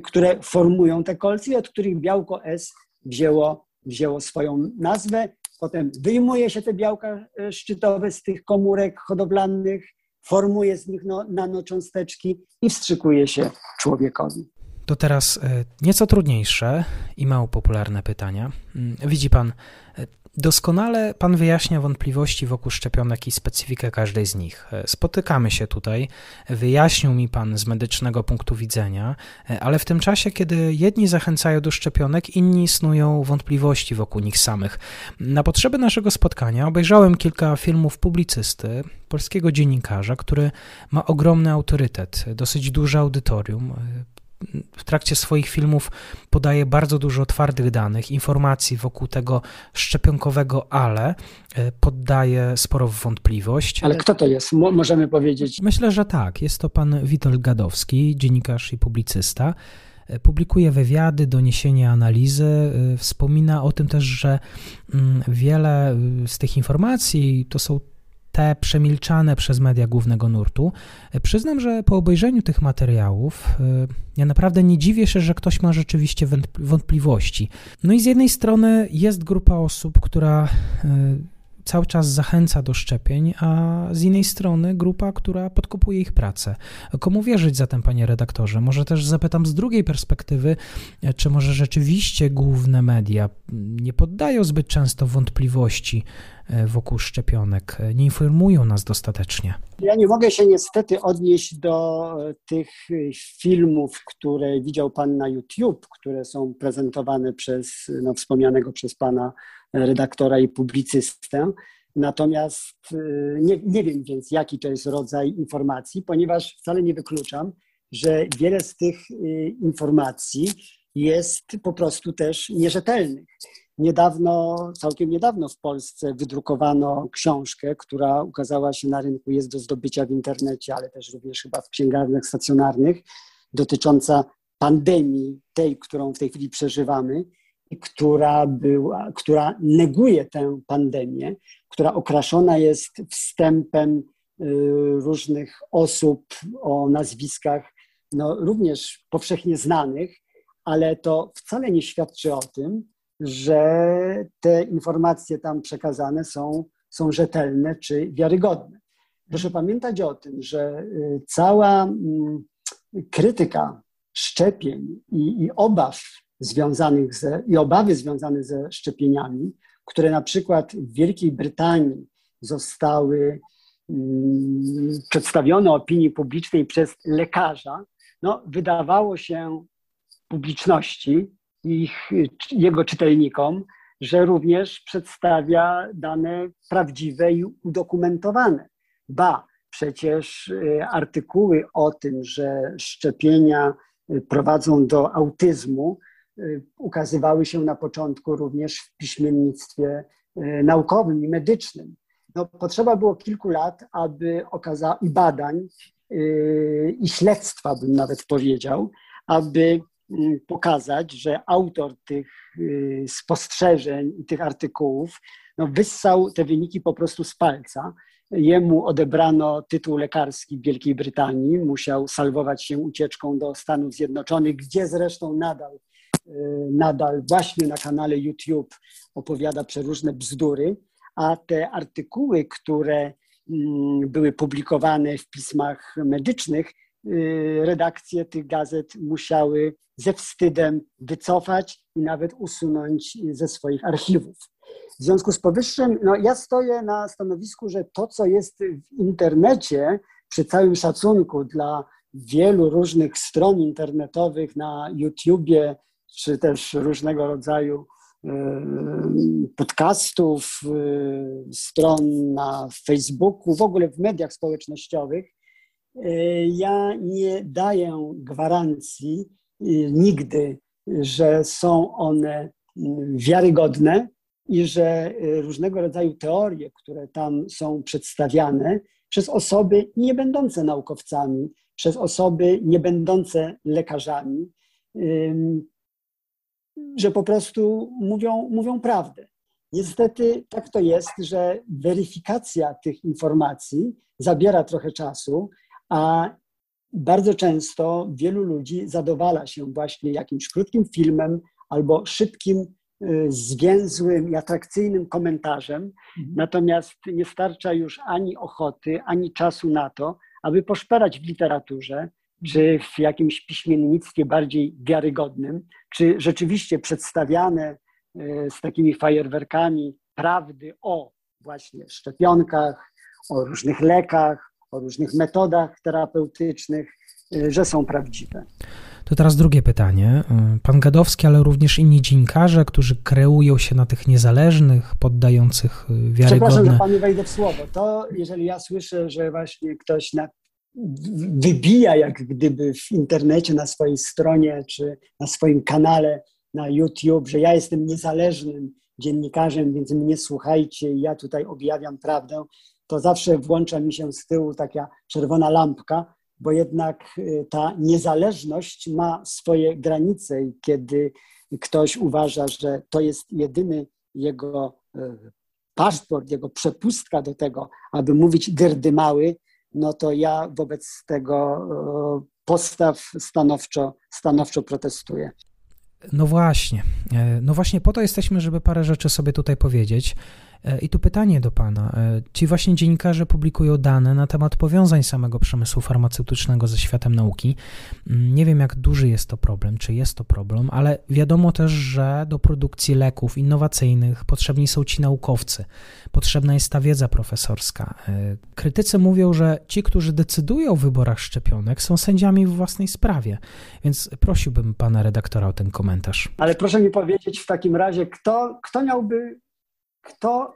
które 0.02 0.42
formują 0.42 1.04
te 1.04 1.16
kolce 1.16 1.50
i 1.50 1.56
od 1.56 1.68
których 1.68 2.00
białko 2.00 2.44
S 2.44 2.72
wzięło, 3.04 3.66
wzięło 3.86 4.20
swoją 4.20 4.70
nazwę. 4.78 5.28
Potem 5.60 5.90
wyjmuje 6.00 6.50
się 6.50 6.62
te 6.62 6.74
białka 6.74 7.26
y, 7.40 7.52
szczytowe 7.52 8.10
z 8.10 8.22
tych 8.22 8.44
komórek 8.44 9.00
hodowlanych, 9.00 9.84
formuje 10.22 10.76
z 10.76 10.86
nich 10.86 11.02
no, 11.04 11.24
nanocząsteczki 11.30 12.40
i 12.62 12.70
wstrzykuje 12.70 13.26
się 13.26 13.50
człowiekowi. 13.80 14.50
To 14.86 14.96
teraz 14.96 15.38
e, 15.42 15.64
nieco 15.82 16.06
trudniejsze 16.06 16.84
i 17.16 17.26
mało 17.26 17.48
popularne 17.48 18.02
pytania. 18.02 18.50
Mm, 18.76 18.96
widzi 19.06 19.30
pan, 19.30 19.52
e, 19.98 20.06
doskonale 20.36 21.14
pan 21.14 21.36
wyjaśnia 21.36 21.80
wątpliwości 21.80 22.46
wokół 22.46 22.70
szczepionek 22.70 23.26
i 23.26 23.30
specyfikę 23.30 23.90
każdej 23.90 24.26
z 24.26 24.34
nich. 24.34 24.66
E, 24.72 24.88
spotykamy 24.88 25.50
się 25.50 25.66
tutaj, 25.66 26.08
wyjaśnił 26.48 27.12
mi 27.12 27.28
pan 27.28 27.58
z 27.58 27.66
medycznego 27.66 28.24
punktu 28.24 28.54
widzenia, 28.54 29.16
ale 29.60 29.78
w 29.78 29.84
tym 29.84 30.00
czasie, 30.00 30.30
kiedy 30.30 30.74
jedni 30.74 31.08
zachęcają 31.08 31.60
do 31.60 31.70
szczepionek, 31.70 32.36
inni 32.36 32.68
snują 32.68 33.22
wątpliwości 33.22 33.94
wokół 33.94 34.20
nich 34.20 34.38
samych. 34.38 34.78
Na 35.20 35.42
potrzeby 35.42 35.78
naszego 35.78 36.10
spotkania 36.10 36.66
obejrzałem 36.66 37.16
kilka 37.16 37.56
filmów 37.56 37.98
publicysty, 37.98 38.84
polskiego 39.08 39.52
dziennikarza, 39.52 40.16
który 40.16 40.50
ma 40.90 41.04
ogromny 41.04 41.50
autorytet, 41.50 42.24
dosyć 42.34 42.70
duże 42.70 42.98
audytorium 42.98 43.74
w 44.76 44.84
trakcie 44.84 45.16
swoich 45.16 45.48
filmów 45.48 45.90
podaje 46.30 46.66
bardzo 46.66 46.98
dużo 46.98 47.26
twardych 47.26 47.70
danych, 47.70 48.10
informacji 48.10 48.76
wokół 48.76 49.06
tego 49.08 49.42
szczepionkowego 49.72 50.72
ale, 50.72 51.14
e, 51.54 51.72
poddaje 51.72 52.56
sporo 52.56 52.88
w 52.88 53.02
wątpliwość. 53.02 53.84
Ale 53.84 53.96
kto 53.96 54.14
to 54.14 54.26
jest? 54.26 54.52
Mo 54.52 54.70
możemy 54.70 55.08
powiedzieć. 55.08 55.60
Myślę, 55.62 55.90
że 55.90 56.04
tak. 56.04 56.42
Jest 56.42 56.60
to 56.60 56.70
pan 56.70 57.00
Witold 57.04 57.40
Gadowski, 57.40 58.16
dziennikarz 58.16 58.72
i 58.72 58.78
publicysta. 58.78 59.54
E, 60.06 60.18
publikuje 60.18 60.70
wywiady, 60.70 61.26
doniesienia, 61.26 61.90
analizy. 61.90 62.72
E, 62.94 62.96
wspomina 62.96 63.62
o 63.62 63.72
tym 63.72 63.88
też, 63.88 64.04
że 64.04 64.38
mm, 64.94 65.22
wiele 65.28 65.96
z 66.26 66.38
tych 66.38 66.56
informacji 66.56 67.46
to 67.50 67.58
są 67.58 67.80
te 68.32 68.56
przemilczane 68.60 69.36
przez 69.36 69.60
media 69.60 69.86
głównego 69.86 70.28
nurtu. 70.28 70.72
Przyznam, 71.22 71.60
że 71.60 71.82
po 71.82 71.96
obejrzeniu 71.96 72.42
tych 72.42 72.62
materiałów 72.62 73.48
y, 73.60 73.88
ja 74.16 74.26
naprawdę 74.26 74.62
nie 74.62 74.78
dziwię 74.78 75.06
się, 75.06 75.20
że 75.20 75.34
ktoś 75.34 75.62
ma 75.62 75.72
rzeczywiście 75.72 76.26
wątpliwości. 76.58 77.48
No 77.84 77.92
i 77.92 78.00
z 78.00 78.04
jednej 78.04 78.28
strony 78.28 78.88
jest 78.90 79.24
grupa 79.24 79.54
osób, 79.54 80.00
która 80.00 80.48
y, 80.84 80.88
cały 81.64 81.86
czas 81.86 82.08
zachęca 82.08 82.62
do 82.62 82.74
szczepień, 82.74 83.34
a 83.40 83.88
z 83.92 84.02
innej 84.02 84.24
strony 84.24 84.74
grupa, 84.74 85.12
która 85.12 85.50
podkopuje 85.50 86.00
ich 86.00 86.12
pracę. 86.12 86.56
Komu 87.00 87.22
wierzyć 87.22 87.56
zatem, 87.56 87.82
panie 87.82 88.06
redaktorze? 88.06 88.60
Może 88.60 88.84
też 88.84 89.04
zapytam 89.04 89.46
z 89.46 89.54
drugiej 89.54 89.84
perspektywy, 89.84 90.56
czy 91.16 91.30
może 91.30 91.52
rzeczywiście 91.52 92.30
główne 92.30 92.82
media 92.82 93.30
nie 93.52 93.92
poddają 93.92 94.44
zbyt 94.44 94.68
często 94.68 95.06
wątpliwości 95.06 96.04
e, 96.48 96.66
wokół 96.66 96.98
szczepionek, 96.98 97.78
nie 97.94 98.04
informują 98.04 98.64
nas 98.64 98.84
dostatecznie? 98.84 99.54
Ja 99.80 99.94
nie 99.94 100.06
mogę 100.06 100.30
się 100.30 100.46
niestety 100.46 101.00
odnieść 101.00 101.54
do 101.54 102.16
tych 102.48 102.68
filmów, 103.40 104.00
które 104.06 104.60
widział 104.60 104.90
Pan 104.90 105.16
na 105.16 105.28
YouTube, 105.28 105.86
które 106.00 106.24
są 106.24 106.54
prezentowane 106.54 107.32
przez 107.32 107.90
no, 108.02 108.14
wspomnianego 108.14 108.72
przez 108.72 108.94
Pana 108.94 109.32
redaktora 109.74 110.38
i 110.38 110.48
publicystę. 110.48 111.52
Natomiast 111.96 112.92
y, 112.92 113.38
nie, 113.40 113.60
nie 113.66 113.84
wiem 113.84 114.02
więc, 114.02 114.30
jaki 114.30 114.58
to 114.58 114.68
jest 114.68 114.86
rodzaj 114.86 115.28
informacji, 115.28 116.02
ponieważ 116.02 116.56
wcale 116.58 116.82
nie 116.82 116.94
wykluczam, 116.94 117.52
że 117.92 118.26
wiele 118.38 118.60
z 118.60 118.76
tych 118.76 119.10
y, 119.10 119.56
informacji 119.62 120.50
jest 120.94 121.44
po 121.62 121.72
prostu 121.72 122.12
też 122.12 122.48
nierzetelnych. 122.48 123.24
Niedawno, 123.78 124.56
całkiem 124.80 125.10
niedawno 125.10 125.48
w 125.48 125.58
Polsce 125.58 126.14
wydrukowano 126.14 127.08
książkę, 127.12 127.76
która 127.76 128.22
ukazała 128.22 128.72
się 128.72 128.88
na 128.88 129.00
rynku, 129.00 129.30
jest 129.30 129.52
do 129.52 129.58
zdobycia 129.58 130.06
w 130.06 130.10
internecie, 130.10 130.74
ale 130.74 130.90
też 130.90 131.12
również 131.12 131.42
chyba 131.42 131.60
w 131.60 131.68
księgarniach 131.68 132.26
stacjonarnych, 132.26 133.02
dotycząca 133.52 134.24
pandemii, 134.58 135.40
tej, 135.54 135.78
którą 135.78 136.12
w 136.12 136.18
tej 136.18 136.28
chwili 136.28 136.48
przeżywamy 136.48 137.24
która, 137.76 138.46
była, 138.46 139.12
która 139.14 139.58
neguje 139.60 140.24
tę 140.24 140.60
pandemię, 140.66 141.36
która 141.68 141.94
okraszona 141.94 142.58
jest 142.58 143.02
wstępem 143.10 143.98
y, 143.98 144.02
różnych 145.00 145.58
osób 145.70 146.26
o 146.60 146.88
nazwiskach 146.88 147.72
no, 148.12 148.34
również 148.34 149.04
powszechnie 149.10 149.56
znanych, 149.56 150.16
ale 150.64 150.96
to 150.96 151.32
wcale 151.34 151.70
nie 151.70 151.82
świadczy 151.82 152.34
o 152.34 152.40
tym, 152.40 152.84
że 153.20 154.24
te 154.40 154.62
informacje 154.62 155.38
tam 155.38 155.62
przekazane 155.62 156.24
są, 156.24 156.64
są 156.90 157.12
rzetelne 157.12 157.76
czy 157.76 158.10
wiarygodne. 158.12 158.80
Proszę 159.28 159.50
pamiętać 159.50 160.00
o 160.00 160.14
tym, 160.14 160.42
że 160.42 160.78
y, 160.82 161.22
cała 161.28 161.82
mm, 161.82 162.44
krytyka 163.10 163.82
szczepień 164.12 165.00
i, 165.12 165.44
i 165.44 165.50
obaw 165.56 166.02
związanych 166.40 167.14
ze, 167.14 167.42
i 167.46 167.56
obawy 167.56 167.94
związane 167.94 168.44
ze 168.44 168.72
szczepieniami, 168.72 169.52
które 169.84 170.10
na 170.10 170.22
przykład 170.22 170.72
w 170.72 170.92
Wielkiej 170.92 171.32
Brytanii 171.32 172.06
zostały 172.40 173.40
mm, 173.90 175.00
przedstawione 175.10 175.72
opinii 175.72 176.10
publicznej 176.10 176.66
przez 176.66 176.96
lekarza, 177.04 177.84
no, 178.22 178.42
wydawało 178.46 179.16
się 179.16 179.64
publiczności 180.28 181.30
ich, 181.64 182.10
jego 182.52 182.84
czytelnikom, 182.84 183.64
że 184.00 184.24
również 184.24 184.80
przedstawia 184.80 185.88
dane 185.94 186.48
prawdziwe 186.70 187.32
i 187.32 187.44
udokumentowane. 187.44 188.68
Ba, 189.08 189.46
przecież 189.70 190.48
y, 190.48 190.84
artykuły 190.90 191.64
o 191.74 191.90
tym, 191.90 192.24
że 192.24 192.74
szczepienia 192.78 193.74
y, 194.10 194.20
prowadzą 194.20 194.86
do 194.86 195.14
autyzmu, 195.14 195.98
ukazywały 196.78 197.46
się 197.46 197.60
na 197.60 197.76
początku 197.76 198.36
również 198.36 198.78
w 198.78 198.96
piśmiennictwie 198.96 200.04
y, 200.36 200.62
naukowym 200.64 201.24
i 201.24 201.28
medycznym. 201.28 201.96
No, 202.34 202.46
potrzeba 202.46 202.96
było 202.96 203.16
kilku 203.16 203.48
lat, 203.48 203.84
aby 203.92 204.44
okazał 204.50 204.94
i 205.02 205.10
badań, 205.10 205.68
y, 206.12 206.96
i 207.00 207.08
śledztwa, 207.08 207.74
bym 207.80 207.92
nawet 207.92 208.26
powiedział, 208.26 208.90
aby 209.26 209.80
pokazać, 210.46 211.12
że 211.12 211.40
autor 211.46 211.94
tych 212.04 212.32
spostrzeżeń 213.06 214.12
i 214.18 214.24
tych 214.24 214.40
artykułów 214.40 215.20
no, 215.58 215.66
wyssał 215.66 216.30
te 216.30 216.44
wyniki 216.44 216.80
po 216.80 216.94
prostu 216.94 217.24
z 217.24 217.36
palca. 217.36 217.94
Jemu 218.30 218.86
odebrano 218.86 219.62
tytuł 219.62 219.96
lekarski 219.96 220.58
w 220.58 220.62
Wielkiej 220.62 220.94
Brytanii, 220.94 221.58
musiał 221.58 222.08
salwować 222.08 222.64
się 222.64 222.78
ucieczką 222.78 223.38
do 223.38 223.54
Stanów 223.54 223.94
Zjednoczonych, 223.94 224.56
gdzie 224.56 224.86
zresztą 224.86 225.36
nadal 225.36 225.78
Y, 225.78 225.89
nadal 226.70 227.22
właśnie 227.28 227.66
na 227.66 227.76
kanale 227.76 228.18
YouTube 228.18 228.74
opowiada 229.14 229.64
przeróżne 229.64 230.12
bzdury, 230.12 230.76
a 231.16 231.36
te 231.36 231.70
artykuły, 231.70 232.44
które 232.44 233.12
mm, 233.50 234.08
były 234.08 234.32
publikowane 234.32 235.18
w 235.18 235.30
pismach 235.30 235.94
medycznych, 235.96 236.72
y, 237.06 237.60
redakcje 237.64 238.24
tych 238.24 238.46
gazet 238.46 238.94
musiały 238.96 239.74
ze 239.96 240.12
wstydem 240.12 240.80
wycofać 240.98 241.84
i 241.96 242.00
nawet 242.00 242.32
usunąć 242.38 243.18
ze 243.30 243.48
swoich 243.48 243.84
archiwów. 243.84 244.36
W 245.00 245.02
związku 245.02 245.32
z 245.32 245.38
powyższym, 245.38 245.98
no 246.02 246.16
ja 246.16 246.34
stoję 246.34 246.82
na 246.82 247.08
stanowisku, 247.08 247.68
że 247.68 247.84
to, 247.92 248.06
co 248.06 248.26
jest 248.26 248.58
w 248.58 248.98
internecie, 248.98 250.00
przy 250.28 250.44
całym 250.44 250.74
szacunku 250.74 251.44
dla 251.44 251.84
wielu 252.14 252.70
różnych 252.70 253.18
stron 253.18 253.58
internetowych 253.58 254.56
na 254.56 254.90
YouTubie, 254.94 255.76
czy 256.16 256.38
też 256.38 256.74
różnego 256.74 257.26
rodzaju 257.26 257.86
podcastów, 259.56 260.60
stron 261.52 262.32
na 262.34 262.68
Facebooku, 262.86 263.54
w 263.54 263.62
ogóle 263.62 263.88
w 263.88 263.98
mediach 263.98 264.32
społecznościowych, 264.32 265.26
ja 266.48 266.94
nie 266.94 267.44
daję 267.44 268.12
gwarancji 268.14 269.28
nigdy, 269.92 270.58
że 270.86 271.44
są 271.44 271.94
one 271.94 272.50
wiarygodne 273.14 274.08
i 274.48 274.66
że 274.66 275.14
różnego 275.40 275.80
rodzaju 275.80 276.14
teorie, 276.14 276.70
które 276.74 277.08
tam 277.08 277.50
są 277.50 277.82
przedstawiane 277.82 278.80
przez 279.08 279.28
osoby 279.28 279.90
nie 279.96 280.14
będące 280.14 280.64
naukowcami, 280.64 281.48
przez 281.76 281.96
osoby 281.96 282.60
nie 282.62 282.80
będące 282.80 283.56
lekarzami, 283.64 284.52
że 286.96 287.10
po 287.10 287.22
prostu 287.22 287.92
mówią, 288.00 288.48
mówią 288.50 288.80
prawdę. 288.80 289.28
Niestety 289.72 290.44
tak 290.48 290.68
to 290.68 290.80
jest, 290.80 291.10
że 291.18 291.62
weryfikacja 291.68 292.74
tych 292.74 293.04
informacji 293.04 293.96
zabiera 294.18 294.64
trochę 294.64 294.92
czasu, 294.92 295.50
a 295.88 296.30
bardzo 296.92 297.34
często 297.34 298.10
wielu 298.14 298.42
ludzi 298.42 298.88
zadowala 298.88 299.46
się 299.46 299.64
właśnie 299.64 300.12
jakimś 300.12 300.48
krótkim 300.48 300.84
filmem 300.94 301.40
albo 301.68 302.06
szybkim, 302.06 302.66
y, 303.02 303.26
zwięzłym 303.28 304.30
i 304.30 304.36
atrakcyjnym 304.36 305.06
komentarzem, 305.06 305.82
mhm. 305.82 306.34
natomiast 306.36 306.96
nie 307.12 307.24
starcza 307.24 307.72
już 307.72 308.00
ani 308.06 308.36
ochoty, 308.36 309.00
ani 309.06 309.32
czasu 309.32 309.70
na 309.70 309.90
to, 309.90 310.18
aby 310.42 310.62
poszperać 310.62 311.20
w 311.20 311.24
literaturze, 311.24 312.08
czy 312.46 312.78
w 312.78 312.98
jakimś 312.98 313.46
piśmiennictwie 313.46 314.24
bardziej 314.24 314.74
wiarygodnym, 314.80 315.66
czy 315.94 316.14
rzeczywiście 316.18 316.78
przedstawiane 316.78 317.76
e, 318.18 318.50
z 318.50 318.60
takimi 318.60 318.94
fajerwerkami 318.94 319.96
prawdy 320.14 320.74
o 320.82 321.12
właśnie 321.40 321.88
szczepionkach, 321.88 322.92
o 323.30 323.44
różnych 323.44 323.80
lekach, 323.80 324.52
o 324.70 324.80
różnych 324.80 325.14
metodach 325.14 325.80
terapeutycznych, 325.80 326.88
e, 327.36 327.50
że 327.50 327.64
są 327.64 327.86
prawdziwe. 327.86 328.44
To 329.04 329.14
teraz 329.14 329.36
drugie 329.36 329.62
pytanie. 329.62 330.24
E, 330.30 330.58
pan 330.62 330.80
Gadowski, 330.80 331.26
ale 331.26 331.42
również 331.42 331.78
inni 331.78 332.02
dziennikarze, 332.02 332.64
którzy 332.64 332.96
kreują 332.96 333.58
się 333.58 333.74
na 333.74 333.86
tych 333.86 334.08
niezależnych, 334.08 334.94
poddających 334.98 335.86
wiarygodne... 335.88 336.48
Przepraszam, 336.48 336.72
że 336.72 336.78
panu 336.78 336.98
wejdę 336.98 337.24
w 337.24 337.28
słowo. 337.28 337.62
To 337.72 338.08
jeżeli 338.12 338.44
ja 338.44 338.58
słyszę, 338.58 339.10
że 339.10 339.30
właśnie 339.30 339.76
ktoś 339.76 340.12
na 340.12 340.28
wybija 341.42 341.96
jak 341.96 342.26
gdyby 342.26 342.74
w 342.74 342.92
internecie, 342.92 343.54
na 343.54 343.66
swojej 343.66 343.98
stronie 343.98 344.64
czy 344.68 344.98
na 345.20 345.26
swoim 345.26 345.62
kanale 345.62 346.22
na 346.54 346.68
YouTube, 346.68 347.28
że 347.28 347.40
ja 347.40 347.54
jestem 347.54 347.86
niezależnym 347.86 348.74
dziennikarzem, 348.98 349.72
więc 349.72 349.92
mnie 349.92 350.16
słuchajcie 350.16 350.92
ja 350.92 351.14
tutaj 351.14 351.44
objawiam 351.44 351.98
prawdę, 351.98 352.44
to 352.86 353.00
zawsze 353.00 353.38
włącza 353.38 353.80
mi 353.80 353.92
się 353.92 354.12
z 354.12 354.26
tyłu 354.26 354.54
taka 354.54 354.88
czerwona 355.06 355.50
lampka, 355.50 356.14
bo 356.40 356.52
jednak 356.52 357.04
y, 357.18 357.46
ta 357.50 357.76
niezależność 357.78 358.88
ma 358.88 359.24
swoje 359.24 359.76
granice 359.76 360.42
i 360.42 360.52
kiedy 360.60 361.12
ktoś 361.60 361.96
uważa, 361.96 362.48
że 362.48 362.82
to 362.90 363.00
jest 363.00 363.32
jedyny 363.32 363.86
jego 364.14 364.78
y, 364.96 365.00
paszport, 365.74 366.30
jego 366.30 366.48
przepustka 366.48 367.22
do 367.22 367.34
tego, 367.34 367.70
aby 367.92 368.14
mówić 368.14 368.50
dyrdymały, 368.50 369.36
no 369.74 369.92
to 369.92 370.12
ja 370.12 370.48
wobec 370.56 371.04
tego 371.06 371.58
e, 372.20 372.26
postaw 372.44 373.10
stanowczo, 373.18 373.96
stanowczo 374.10 374.62
protestuję. 374.62 375.30
No 376.12 376.26
właśnie. 376.26 376.82
E, 377.12 377.40
no 377.40 377.54
właśnie 377.54 377.80
po 377.80 377.92
to 377.92 378.00
jesteśmy, 378.00 378.40
żeby 378.40 378.60
parę 378.60 378.84
rzeczy 378.84 379.08
sobie 379.08 379.32
tutaj 379.32 379.56
powiedzieć. 379.56 380.16
E, 380.64 380.78
I 380.78 380.88
tu 380.88 380.98
pytanie 380.98 381.40
do 381.40 381.50
Pana. 381.50 381.92
E, 381.96 382.22
ci 382.32 382.46
właśnie 382.46 382.74
dziennikarze 382.74 383.26
publikują 383.26 383.76
dane 383.76 384.14
na 384.14 384.26
temat 384.26 384.56
powiązań 384.56 385.02
samego 385.02 385.38
przemysłu 385.38 385.82
farmaceutycznego 385.82 386.66
ze 386.66 386.78
światem 386.78 387.14
nauki. 387.14 387.56
Mm, 388.06 388.34
nie 388.34 388.46
wiem, 388.46 388.60
jak 388.60 388.74
duży 388.74 389.08
jest 389.08 389.28
to 389.28 389.36
problem, 389.36 389.78
czy 389.78 389.94
jest 389.94 390.14
to 390.14 390.24
problem, 390.24 390.68
ale 390.72 390.98
wiadomo 391.08 391.52
też, 391.52 391.72
że 391.72 392.26
do 392.28 392.38
produkcji 392.38 392.94
leków 392.94 393.38
innowacyjnych 393.38 394.24
potrzebni 394.24 394.66
są 394.66 394.84
ci 394.84 395.02
naukowcy, 395.02 395.64
potrzebna 396.12 396.54
jest 396.54 396.72
ta 396.72 396.80
wiedza 396.80 397.08
profesorska. 397.08 397.94
E, 398.08 398.36
krytycy 398.54 398.98
mówią, 398.98 399.32
że 399.32 399.58
ci, 399.66 399.82
którzy 399.82 400.12
decydują 400.12 400.72
o 400.72 400.76
wyborach 400.76 401.20
szczepionek, 401.20 401.82
są 401.82 401.96
sędziami 401.96 402.46
w 402.46 402.50
własnej 402.50 402.88
sprawie. 402.88 403.38
Więc 403.84 404.10
prosiłbym 404.20 404.74
Pana 404.74 405.02
redaktora 405.02 405.48
o 405.48 405.52
ten 405.52 405.70
komentarz. 405.70 406.28
Ale 406.38 406.54
proszę 406.54 406.80
mi 406.80 406.90
powiedzieć 406.90 407.38
w 407.38 407.46
takim 407.46 407.76
razie, 407.76 408.06
kto, 408.06 408.60
kto 408.62 408.84
miałby 408.84 409.40
kto, 410.02 410.54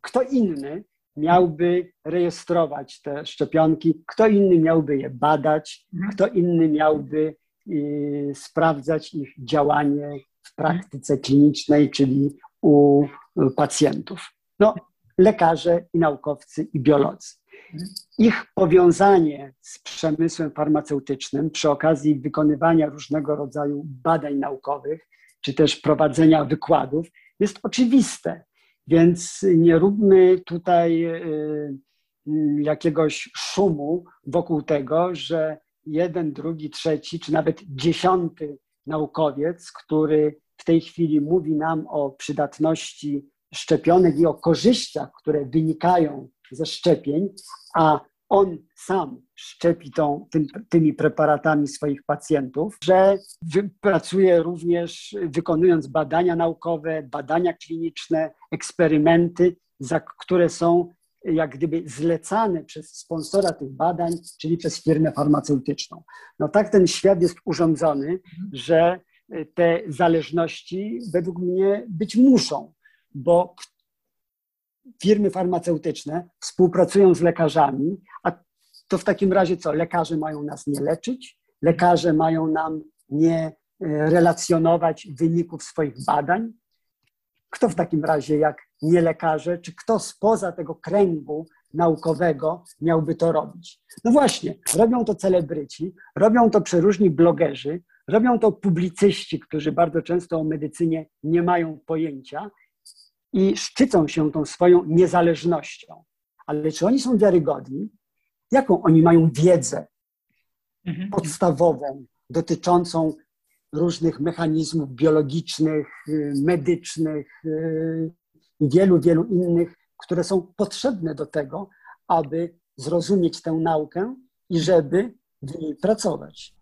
kto 0.00 0.22
inny 0.22 0.84
miałby 1.16 1.92
rejestrować 2.04 3.02
te 3.02 3.26
szczepionki, 3.26 4.02
kto 4.06 4.26
inny 4.26 4.58
miałby 4.58 4.96
je 4.96 5.10
badać, 5.10 5.86
mhm. 5.94 6.12
kto 6.12 6.26
inny 6.26 6.68
miałby 6.68 7.36
y, 7.68 8.32
sprawdzać 8.34 9.14
ich 9.14 9.34
działanie 9.38 10.10
w 10.42 10.54
praktyce 10.54 11.18
klinicznej, 11.18 11.90
czyli 11.90 12.36
u 12.62 13.06
pacjentów. 13.56 14.30
No, 14.58 14.74
lekarze 15.18 15.86
i 15.94 15.98
naukowcy 15.98 16.68
i 16.74 16.80
biolodzy. 16.80 17.28
Mhm. 17.72 17.90
Ich 18.18 18.46
powiązanie 18.54 19.54
z 19.60 19.78
przemysłem 19.78 20.50
farmaceutycznym 20.50 21.50
przy 21.50 21.70
okazji 21.70 22.20
wykonywania 22.20 22.86
różnego 22.86 23.36
rodzaju 23.36 23.82
badań 23.84 24.34
naukowych, 24.34 25.08
czy 25.40 25.54
też 25.54 25.76
prowadzenia 25.76 26.44
wykładów 26.44 27.06
jest 27.40 27.58
oczywiste. 27.62 28.44
Więc 28.86 29.46
nie 29.56 29.78
róbmy 29.78 30.40
tutaj 30.46 31.04
y, 31.04 31.78
y, 32.26 32.62
jakiegoś 32.62 33.30
szumu 33.36 34.04
wokół 34.26 34.62
tego, 34.62 35.14
że 35.14 35.58
jeden, 35.86 36.32
drugi, 36.32 36.70
trzeci, 36.70 37.20
czy 37.20 37.32
nawet 37.32 37.60
dziesiąty 37.68 38.58
naukowiec, 38.86 39.72
który 39.72 40.40
w 40.56 40.64
tej 40.64 40.80
chwili 40.80 41.20
mówi 41.20 41.54
nam 41.54 41.86
o 41.88 42.10
przydatności 42.10 43.26
szczepionek 43.54 44.18
i 44.18 44.26
o 44.26 44.34
korzyściach, 44.34 45.10
które 45.22 45.44
wynikają 45.44 46.28
ze 46.50 46.66
szczepień, 46.66 47.28
a 47.74 48.00
on 48.30 48.58
sam 48.74 49.22
szczepi 49.34 49.90
tą, 49.90 50.26
tym, 50.30 50.46
tymi 50.68 50.94
preparatami 50.94 51.68
swoich 51.68 52.02
pacjentów, 52.02 52.76
że 52.82 53.18
pracuje 53.80 54.42
również 54.42 55.16
wykonując 55.22 55.86
badania 55.86 56.36
naukowe, 56.36 57.02
badania 57.02 57.52
kliniczne, 57.52 58.30
eksperymenty, 58.52 59.56
za 59.80 60.00
które 60.00 60.48
są 60.48 60.88
jak 61.24 61.56
gdyby 61.56 61.82
zlecane 61.86 62.64
przez 62.64 62.96
sponsora 62.96 63.52
tych 63.52 63.70
badań, 63.70 64.12
czyli 64.40 64.56
przez 64.56 64.82
firmę 64.82 65.12
farmaceutyczną. 65.12 66.02
No 66.38 66.48
tak 66.48 66.68
ten 66.68 66.86
świat 66.86 67.22
jest 67.22 67.36
urządzony, 67.44 68.20
że 68.52 69.00
te 69.54 69.80
zależności 69.88 71.00
według 71.12 71.38
mnie 71.38 71.86
być 71.88 72.16
muszą, 72.16 72.72
bo 73.14 73.54
firmy 75.02 75.30
farmaceutyczne 75.30 76.28
współpracują 76.40 77.14
z 77.14 77.20
lekarzami, 77.20 78.00
a 78.22 78.32
to 78.88 78.98
w 78.98 79.04
takim 79.04 79.32
razie 79.32 79.56
co? 79.56 79.72
Lekarze 79.72 80.16
mają 80.16 80.42
nas 80.42 80.66
nie 80.66 80.80
leczyć, 80.80 81.38
lekarze 81.62 82.12
mają 82.12 82.46
nam 82.46 82.82
nie 83.08 83.36
e, 83.36 83.52
relacjonować 84.10 85.08
wyników 85.18 85.62
swoich 85.62 86.04
badań. 86.06 86.52
Kto 87.50 87.68
w 87.68 87.74
takim 87.74 88.04
razie, 88.04 88.38
jak 88.38 88.62
nie 88.82 89.00
lekarze, 89.00 89.58
czy 89.58 89.74
kto 89.74 89.98
spoza 89.98 90.52
tego 90.52 90.74
kręgu 90.74 91.46
naukowego 91.74 92.64
miałby 92.80 93.14
to 93.14 93.32
robić? 93.32 93.82
No 94.04 94.10
właśnie, 94.10 94.54
robią 94.76 95.04
to 95.04 95.14
celebryci, 95.14 95.94
robią 96.16 96.50
to 96.50 96.60
przeróżni 96.60 97.10
blogerzy, 97.10 97.82
robią 98.08 98.38
to 98.38 98.52
publicyści, 98.52 99.40
którzy 99.40 99.72
bardzo 99.72 100.02
często 100.02 100.38
o 100.38 100.44
medycynie 100.44 101.06
nie 101.22 101.42
mają 101.42 101.78
pojęcia 101.86 102.50
i 103.32 103.56
szczycą 103.56 104.08
się 104.08 104.32
tą 104.32 104.44
swoją 104.44 104.84
niezależnością. 104.84 106.04
Ale 106.46 106.72
czy 106.72 106.86
oni 106.86 107.00
są 107.00 107.18
wiarygodni? 107.18 107.90
Jaką 108.52 108.82
oni 108.82 109.02
mają 109.02 109.30
wiedzę 109.32 109.86
mhm. 110.86 111.10
podstawową 111.10 112.04
dotyczącą 112.30 113.14
różnych 113.72 114.20
mechanizmów 114.20 114.90
biologicznych, 114.94 115.88
y, 116.08 116.32
medycznych 116.44 117.44
y, 117.44 118.12
i 118.60 118.68
wielu, 118.68 119.00
wielu 119.00 119.24
innych, 119.24 119.74
które 119.98 120.24
są 120.24 120.52
potrzebne 120.56 121.14
do 121.14 121.26
tego, 121.26 121.68
aby 122.08 122.54
zrozumieć 122.76 123.42
tę 123.42 123.52
naukę 123.52 124.16
i 124.48 124.60
żeby 124.60 125.14
w 125.42 125.58
niej 125.58 125.76
pracować. 125.76 126.59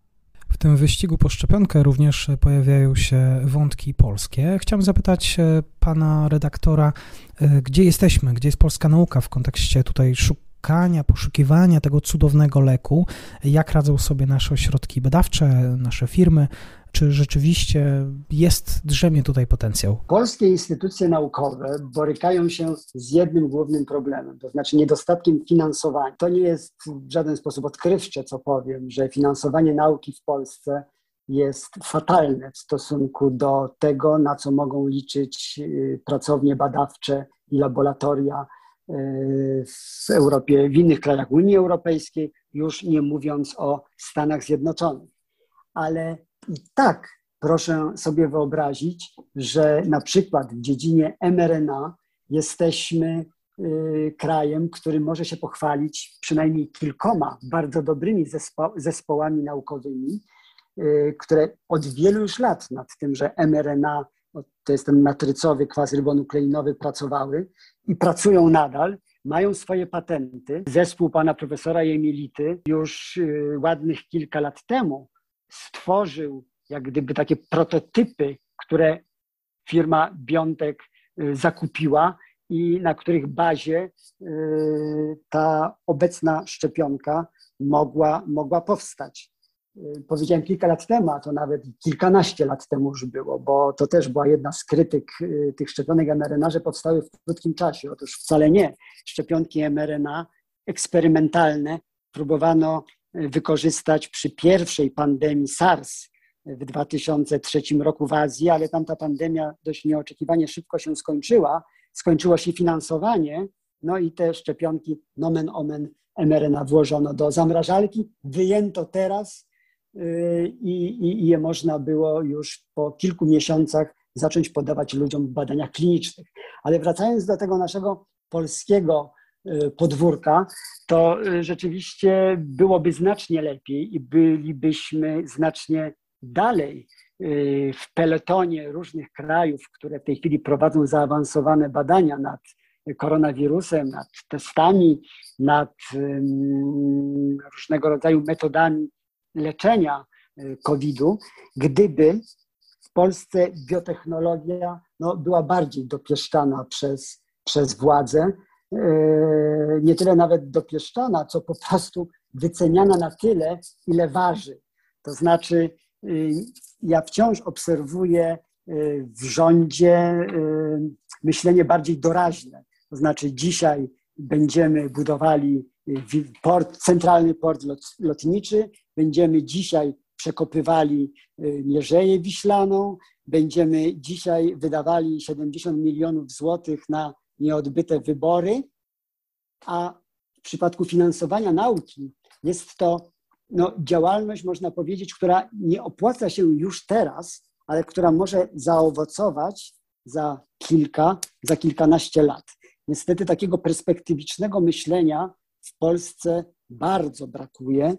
W 0.49 0.57
tym 0.59 0.77
wyścigu 0.77 1.19
po 1.19 1.29
szczepionkę 1.29 1.83
również 1.83 2.31
pojawiają 2.41 2.95
się 2.95 3.41
wątki 3.45 3.95
polskie. 3.95 4.59
Chciałem 4.61 4.83
zapytać 4.83 5.37
e, 5.39 5.63
pana 5.81 6.29
redaktora, 6.29 6.93
e, 7.41 7.63
gdzie 7.63 7.85
jesteśmy, 7.85 8.35
gdzie 8.35 8.49
jest 8.49 8.59
polska 8.59 8.89
nauka 8.89 9.21
w 9.21 9.29
kontekście 9.29 9.85
tutaj 9.85 10.15
szukania, 10.17 11.05
poszukiwania 11.05 11.81
tego 11.81 12.01
cudownego 12.01 12.61
leku, 12.61 13.07
jak 13.45 13.73
radzą 13.73 13.99
sobie 13.99 14.27
nasze 14.27 14.55
ośrodki 14.55 15.01
badawcze, 15.01 15.49
nasze 15.79 16.07
firmy, 16.07 16.49
czy 16.93 17.13
rzeczywiście 17.13 18.07
jest, 18.31 18.87
drzemie 18.87 19.23
tutaj 19.23 19.47
potencjał? 19.47 19.97
Polskie 20.09 20.49
instytucje 20.49 21.09
naukowe 21.09 21.77
borykają 21.83 22.49
się 22.49 22.75
z 22.95 23.11
jednym 23.11 23.49
głównym 23.49 23.85
problemem, 23.85 24.39
to 24.39 24.51
znaczy 24.51 24.77
niedostatkiem 24.77 25.45
finansowania. 25.49 26.17
To 26.17 26.29
nie 26.29 26.41
jest 26.41 26.75
w 26.87 27.13
żaden 27.13 27.37
sposób 27.37 27.65
odkrywcze, 27.65 28.25
co 28.25 28.39
powiem, 28.39 28.91
że 28.91 29.09
finansowanie 29.09 29.75
nauki 29.75 30.13
w 30.13 30.23
Polsce 30.25 30.85
jest 31.29 31.69
fatalne 31.85 32.51
w 32.53 32.59
stosunku 32.59 33.31
do 33.31 33.77
tego, 33.79 34.19
na 34.19 34.37
co 34.37 34.51
mogą 34.51 34.87
liczyć 34.87 35.61
y, 35.63 36.01
pracownie 36.05 36.57
badawcze 36.57 37.27
i 37.51 37.59
laboratoria 37.59 38.47
y, 38.91 39.65
w 39.67 40.11
Europie, 40.11 40.69
w 40.69 40.75
innych 40.75 41.01
krajach 41.01 41.31
Unii 41.31 41.57
Europejskiej, 41.57 42.33
już 42.53 42.83
nie 42.83 43.03
mówiąc 43.03 43.55
o 43.59 43.85
Stanach 43.97 44.45
Zjednoczonych. 44.45 45.11
Ale 45.75 46.28
i 46.49 46.55
tak 46.75 47.09
proszę 47.41 47.93
sobie 47.97 48.29
wyobrazić, 48.29 49.15
że 49.37 49.83
na 49.87 50.01
przykład 50.01 50.55
w 50.55 50.61
dziedzinie 50.61 51.17
mRNA 51.21 51.97
jesteśmy 52.31 53.25
y, 53.59 54.15
krajem, 54.19 54.71
który 54.71 55.01
może 55.01 55.25
się 55.25 55.37
pochwalić 55.37 56.19
przynajmniej 56.21 56.71
kilkoma 56.71 57.39
bardzo 57.51 57.83
dobrymi 57.83 58.27
zespo 58.27 58.73
zespołami 58.77 59.43
naukowymi, 59.43 60.21
y, 60.79 61.17
które 61.19 61.49
od 61.69 61.87
wielu 61.87 62.21
już 62.21 62.39
lat 62.39 62.71
nad 62.71 62.89
tym, 63.01 63.15
że 63.15 63.31
mRNA, 63.37 64.07
to 64.65 64.73
jest 64.73 64.87
ten 64.87 65.03
matrycowy 65.03 65.67
kwas 65.67 65.93
rybonukleinowy, 65.93 66.75
pracowały 66.75 67.51
i 67.89 67.97
pracują 67.97 68.49
nadal. 68.49 68.99
Mają 69.25 69.55
swoje 69.55 69.87
patenty. 69.87 70.65
Zespół 70.69 71.11
pana 71.11 71.35
profesora 71.35 71.83
Jemility 71.83 72.61
już 72.69 73.17
y, 73.17 73.59
ładnych 73.59 74.09
kilka 74.09 74.41
lat 74.41 74.67
temu 74.67 75.09
stworzył 75.51 76.45
jak 76.69 76.83
gdyby 76.83 77.15
takie 77.15 77.37
prototypy, 77.37 78.37
które 78.57 78.99
firma 79.69 80.11
Biontek 80.15 80.83
y, 81.21 81.37
zakupiła 81.37 82.19
i 82.51 82.81
na 82.81 82.95
których 82.95 83.27
bazie 83.27 83.91
y, 84.23 85.19
ta 85.29 85.77
obecna 85.87 86.47
szczepionka 86.47 87.27
mogła, 87.61 88.23
mogła 88.27 88.61
powstać. 88.61 89.33
Y, 89.77 90.05
powiedziałem 90.09 90.43
kilka 90.43 90.67
lat 90.67 90.87
temu, 90.87 91.11
a 91.11 91.21
to 91.21 91.33
nawet 91.33 91.63
kilkanaście 91.85 92.47
lat 92.47 92.69
temu 92.69 92.89
już 92.89 93.05
było, 93.05 93.39
bo 93.39 93.73
to 93.73 93.87
też 93.87 94.09
była 94.09 94.27
jedna 94.27 94.53
z 94.53 94.65
krytyk 94.65 95.11
tych 95.57 95.71
szczepionek 95.71 96.09
mRNA, 96.09 96.51
że 96.51 96.61
powstały 96.61 97.03
w 97.03 97.11
krótkim 97.25 97.55
czasie. 97.55 97.93
Otóż 97.93 98.15
wcale 98.15 98.51
nie. 98.51 98.75
Szczepionki 99.07 99.71
mRNA 99.71 100.27
eksperymentalne 100.67 101.79
próbowano 102.13 102.85
wykorzystać 103.15 104.09
przy 104.09 104.31
pierwszej 104.31 104.91
pandemii 104.91 105.49
SARS 105.49 106.09
w 106.47 106.65
2003 106.65 107.63
roku 107.81 108.07
w 108.07 108.13
Azji, 108.13 108.51
ale 108.51 108.69
tam 108.69 108.85
ta 108.85 108.97
pandemia 108.97 109.55
dość 109.65 109.85
nieoczekiwanie 109.85 110.49
szybko 110.49 110.79
się 110.79 110.97
skończyła. 110.97 111.63
Skończyło 111.93 112.37
się 112.37 112.53
finansowanie, 112.53 113.49
no 113.83 113.99
i 113.99 114.13
te 114.13 114.35
szczepionki 114.35 115.01
nomen 115.17 115.51
omen 115.53 115.89
mRNA 116.19 116.65
włożono 116.65 117.15
do 117.15 117.31
zamrażalki, 117.31 118.13
wyjęto 118.25 118.85
teraz 118.85 119.49
yy, 119.95 120.49
i, 120.49 120.87
i, 120.87 121.25
i 121.25 121.27
je 121.27 121.39
można 121.39 121.79
było 121.79 122.23
już 122.23 122.67
po 122.75 122.93
kilku 122.93 123.27
miesiącach 123.27 123.95
zacząć 124.15 124.49
podawać 124.49 124.95
ludziom 124.95 125.27
w 125.27 125.31
badaniach 125.31 125.71
klinicznych. 125.71 126.27
Ale 126.63 126.79
wracając 126.79 127.27
do 127.27 127.37
tego 127.37 127.59
naszego 127.59 128.07
polskiego 128.29 129.13
podwórka, 129.77 130.47
to 130.87 131.21
yy, 131.21 131.45
rzeczywiście 131.45 132.37
byłoby 132.39 132.93
znacznie 132.93 133.43
lepiej 133.43 133.95
i 133.95 134.01
bylibyśmy 134.01 135.29
znacznie 135.29 135.95
dalej 136.23 136.89
y, 137.23 137.73
w 137.75 137.95
peletonie 137.95 138.73
różnych 138.73 139.13
krajów, 139.13 139.61
które 139.75 140.01
w 140.01 140.05
tej 140.05 140.17
chwili 140.17 140.39
prowadzą 140.39 140.87
zaawansowane 140.87 141.69
badania 141.69 142.19
nad 142.19 142.41
koronawirusem, 142.99 143.89
nad 143.89 144.09
testami, 144.29 145.03
nad 145.39 145.75
różnego 147.55 147.89
rodzaju 147.89 148.23
metodami 148.27 148.89
leczenia 149.35 150.05
COVID-u, 150.65 151.19
gdyby 151.57 152.21
w 152.81 152.93
Polsce 152.93 153.49
biotechnologia 153.69 154.81
no, 155.01 155.17
była 155.17 155.43
bardziej 155.43 155.87
dopieszczana 155.87 156.65
przez, 156.65 157.25
przez 157.45 157.75
władze, 157.75 158.27
y, 158.27 158.48
nie 159.83 159.95
tyle 159.95 160.17
nawet 160.17 160.51
dopieszczana, 160.51 161.25
co 161.25 161.41
po 161.41 161.55
prostu 161.69 162.09
wyceniana 162.35 162.97
na 162.97 163.11
tyle, 163.11 163.59
ile 163.87 164.09
waży. 164.09 164.61
To 165.03 165.13
znaczy, 165.13 165.71
Y, 166.05 166.31
ja 166.83 167.03
wciąż 167.03 167.41
obserwuję 167.41 168.39
y, 168.69 169.09
w 169.21 169.25
rządzie 169.25 170.19
myślenie 171.23 171.65
bardziej 171.65 171.99
doraźne. 171.99 172.65
To 172.91 172.97
znaczy, 172.97 173.33
dzisiaj 173.33 173.91
będziemy 174.17 174.91
budowali 174.91 175.69
port, 176.43 176.77
centralny 176.77 177.35
port 177.35 177.65
lot, 177.65 177.81
lotniczy, 177.99 178.71
będziemy 178.97 179.43
dzisiaj 179.43 179.95
przekopywali 180.17 181.13
Mierzeję 181.65 182.21
Wiślaną, 182.21 182.97
będziemy 183.27 183.97
dzisiaj 183.97 184.57
wydawali 184.57 185.21
70 185.21 185.79
milionów 185.79 186.33
złotych 186.33 186.89
na 186.89 187.15
nieodbyte 187.41 188.01
wybory, 188.01 188.63
a 189.67 189.95
w 190.39 190.41
przypadku 190.43 190.85
finansowania 190.85 191.53
nauki 191.53 192.13
jest 192.43 192.77
to 192.77 193.11
no, 193.51 193.73
działalność, 193.79 194.45
można 194.45 194.71
powiedzieć, 194.71 195.15
która 195.15 195.51
nie 195.53 195.83
opłaca 195.83 196.31
się 196.31 196.43
już 196.43 196.87
teraz, 196.87 197.49
ale 197.67 197.85
która 197.85 198.13
może 198.13 198.49
zaowocować 198.55 199.75
za 200.05 200.41
kilka, 200.59 201.21
za 201.43 201.57
kilkanaście 201.57 202.23
lat. 202.23 202.45
Niestety 202.89 203.25
takiego 203.25 203.59
perspektywicznego 203.59 204.61
myślenia 204.61 205.31
w 205.61 205.79
Polsce 205.79 206.45
bardzo 206.71 207.27
brakuje 207.27 207.97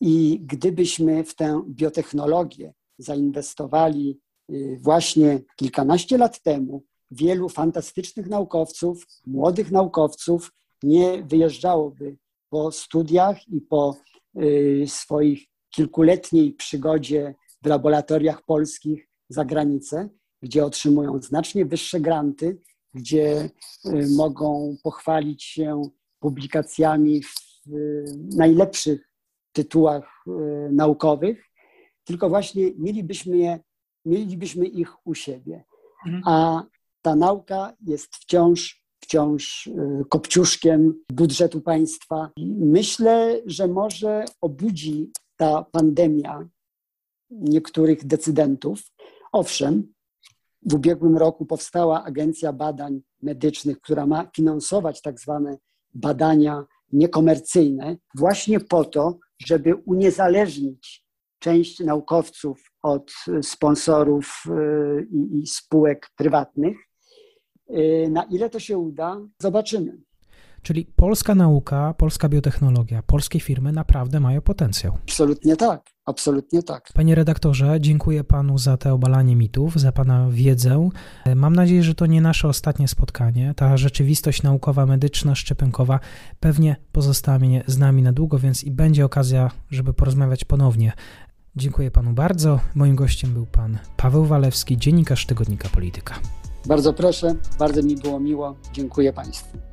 i 0.00 0.40
gdybyśmy 0.42 1.24
w 1.24 1.34
tę 1.34 1.62
biotechnologię 1.68 2.74
zainwestowali 2.98 4.20
y, 4.50 4.78
właśnie 4.80 5.40
kilkanaście 5.56 6.18
lat 6.18 6.42
temu, 6.42 6.84
wielu 7.10 7.48
fantastycznych 7.48 8.26
naukowców, 8.26 9.06
młodych 9.26 9.70
naukowców 9.70 10.52
nie 10.82 11.22
wyjeżdżałoby 11.22 12.16
po 12.50 12.72
studiach 12.72 13.48
i 13.48 13.60
po 13.60 13.96
Y, 14.38 14.84
swoich 14.86 15.46
kilkuletniej 15.70 16.52
przygodzie 16.52 17.34
w 17.62 17.66
laboratoriach 17.66 18.42
polskich 18.42 19.08
za 19.28 19.44
granicę, 19.44 20.08
gdzie 20.42 20.64
otrzymują 20.64 21.22
znacznie 21.22 21.64
wyższe 21.64 22.00
granty, 22.00 22.58
gdzie 22.94 23.50
y, 23.86 24.06
mogą 24.16 24.76
pochwalić 24.82 25.44
się 25.44 25.82
publikacjami 26.20 27.22
w 27.22 27.34
y, 27.72 28.04
najlepszych 28.36 29.10
tytułach 29.52 30.24
naukowych, 30.72 31.44
tylko 32.04 32.28
właśnie 32.28 32.70
mielibyśmy, 32.78 33.36
je, 33.36 33.58
mielibyśmy 34.04 34.66
ich 34.66 35.06
u 35.06 35.14
siebie. 35.14 35.64
Mhm. 36.06 36.22
A 36.26 36.62
ta 37.02 37.16
nauka 37.16 37.76
jest 37.80 38.16
wciąż 38.16 38.80
wciąż 39.00 39.66
y, 39.66 40.04
kopciuszkiem 40.08 40.94
budżetu 41.12 41.60
państwa. 41.60 42.30
Myślę, 42.58 43.40
że 43.46 43.68
może 43.68 44.24
obudzi 44.40 45.10
ta 45.36 45.62
pandemia 45.72 46.48
niektórych 47.30 48.06
decydentów. 48.06 48.80
Owszem, 49.32 49.92
w 50.62 50.74
ubiegłym 50.74 51.16
roku 51.16 51.46
powstała 51.46 52.04
Agencja 52.04 52.52
Badań 52.52 53.00
Medycznych, 53.22 53.80
która 53.80 54.06
ma 54.06 54.30
finansować 54.36 55.02
tak 55.02 55.20
zwane 55.20 55.58
badania 55.94 56.64
niekomercyjne, 56.92 57.96
właśnie 58.14 58.60
po 58.60 58.84
to, 58.84 59.18
żeby 59.46 59.74
uniezależnić 59.74 61.04
część 61.38 61.78
naukowców 61.78 62.72
od 62.82 63.12
sponsorów 63.42 64.42
y, 64.46 65.08
i, 65.42 65.46
spółek 65.46 66.10
prywatnych 66.16 66.89
na 68.10 68.22
ile 68.22 68.50
to 68.50 68.60
się 68.60 68.78
uda, 68.78 69.16
zobaczymy. 69.38 69.92
Czyli 70.62 70.86
polska 70.96 71.34
nauka, 71.34 71.94
polska 71.94 72.28
biotechnologia, 72.28 73.02
polskie 73.02 73.40
firmy 73.40 73.72
naprawdę 73.72 74.20
mają 74.20 74.40
potencjał. 74.40 74.98
Absolutnie 75.02 75.56
tak, 75.56 75.90
absolutnie 76.06 76.62
tak. 76.62 76.88
Panie 76.94 77.14
redaktorze, 77.14 77.80
dziękuję 77.80 78.24
panu 78.24 78.58
za 78.58 78.76
te 78.76 78.92
obalanie 78.92 79.36
mitów, 79.36 79.76
za 79.76 79.92
pana 79.92 80.28
wiedzę. 80.30 80.88
Mam 81.36 81.56
nadzieję, 81.56 81.82
że 81.82 81.94
to 81.94 82.06
nie 82.06 82.20
nasze 82.20 82.48
ostatnie 82.48 82.88
spotkanie. 82.88 83.54
Ta 83.56 83.76
rzeczywistość 83.76 84.42
naukowa, 84.42 84.86
medyczna, 84.86 85.34
szczepionkowa 85.34 86.00
pewnie 86.40 86.76
pozostanie 86.92 87.64
z 87.66 87.78
nami 87.78 88.02
na 88.02 88.12
długo, 88.12 88.38
więc 88.38 88.64
i 88.64 88.70
będzie 88.70 89.04
okazja, 89.04 89.50
żeby 89.70 89.94
porozmawiać 89.94 90.44
ponownie. 90.44 90.92
Dziękuję 91.56 91.90
panu 91.90 92.12
bardzo. 92.12 92.60
Moim 92.74 92.96
gościem 92.96 93.32
był 93.32 93.46
pan 93.46 93.78
Paweł 93.96 94.24
Walewski, 94.24 94.76
dziennikarz 94.76 95.26
tygodnika 95.26 95.68
Polityka. 95.68 96.14
Bardzo 96.66 96.92
proszę, 96.92 97.34
bardzo 97.58 97.82
mi 97.82 97.96
było 97.96 98.20
miło. 98.20 98.56
Dziękuję 98.72 99.12
Państwu. 99.12 99.69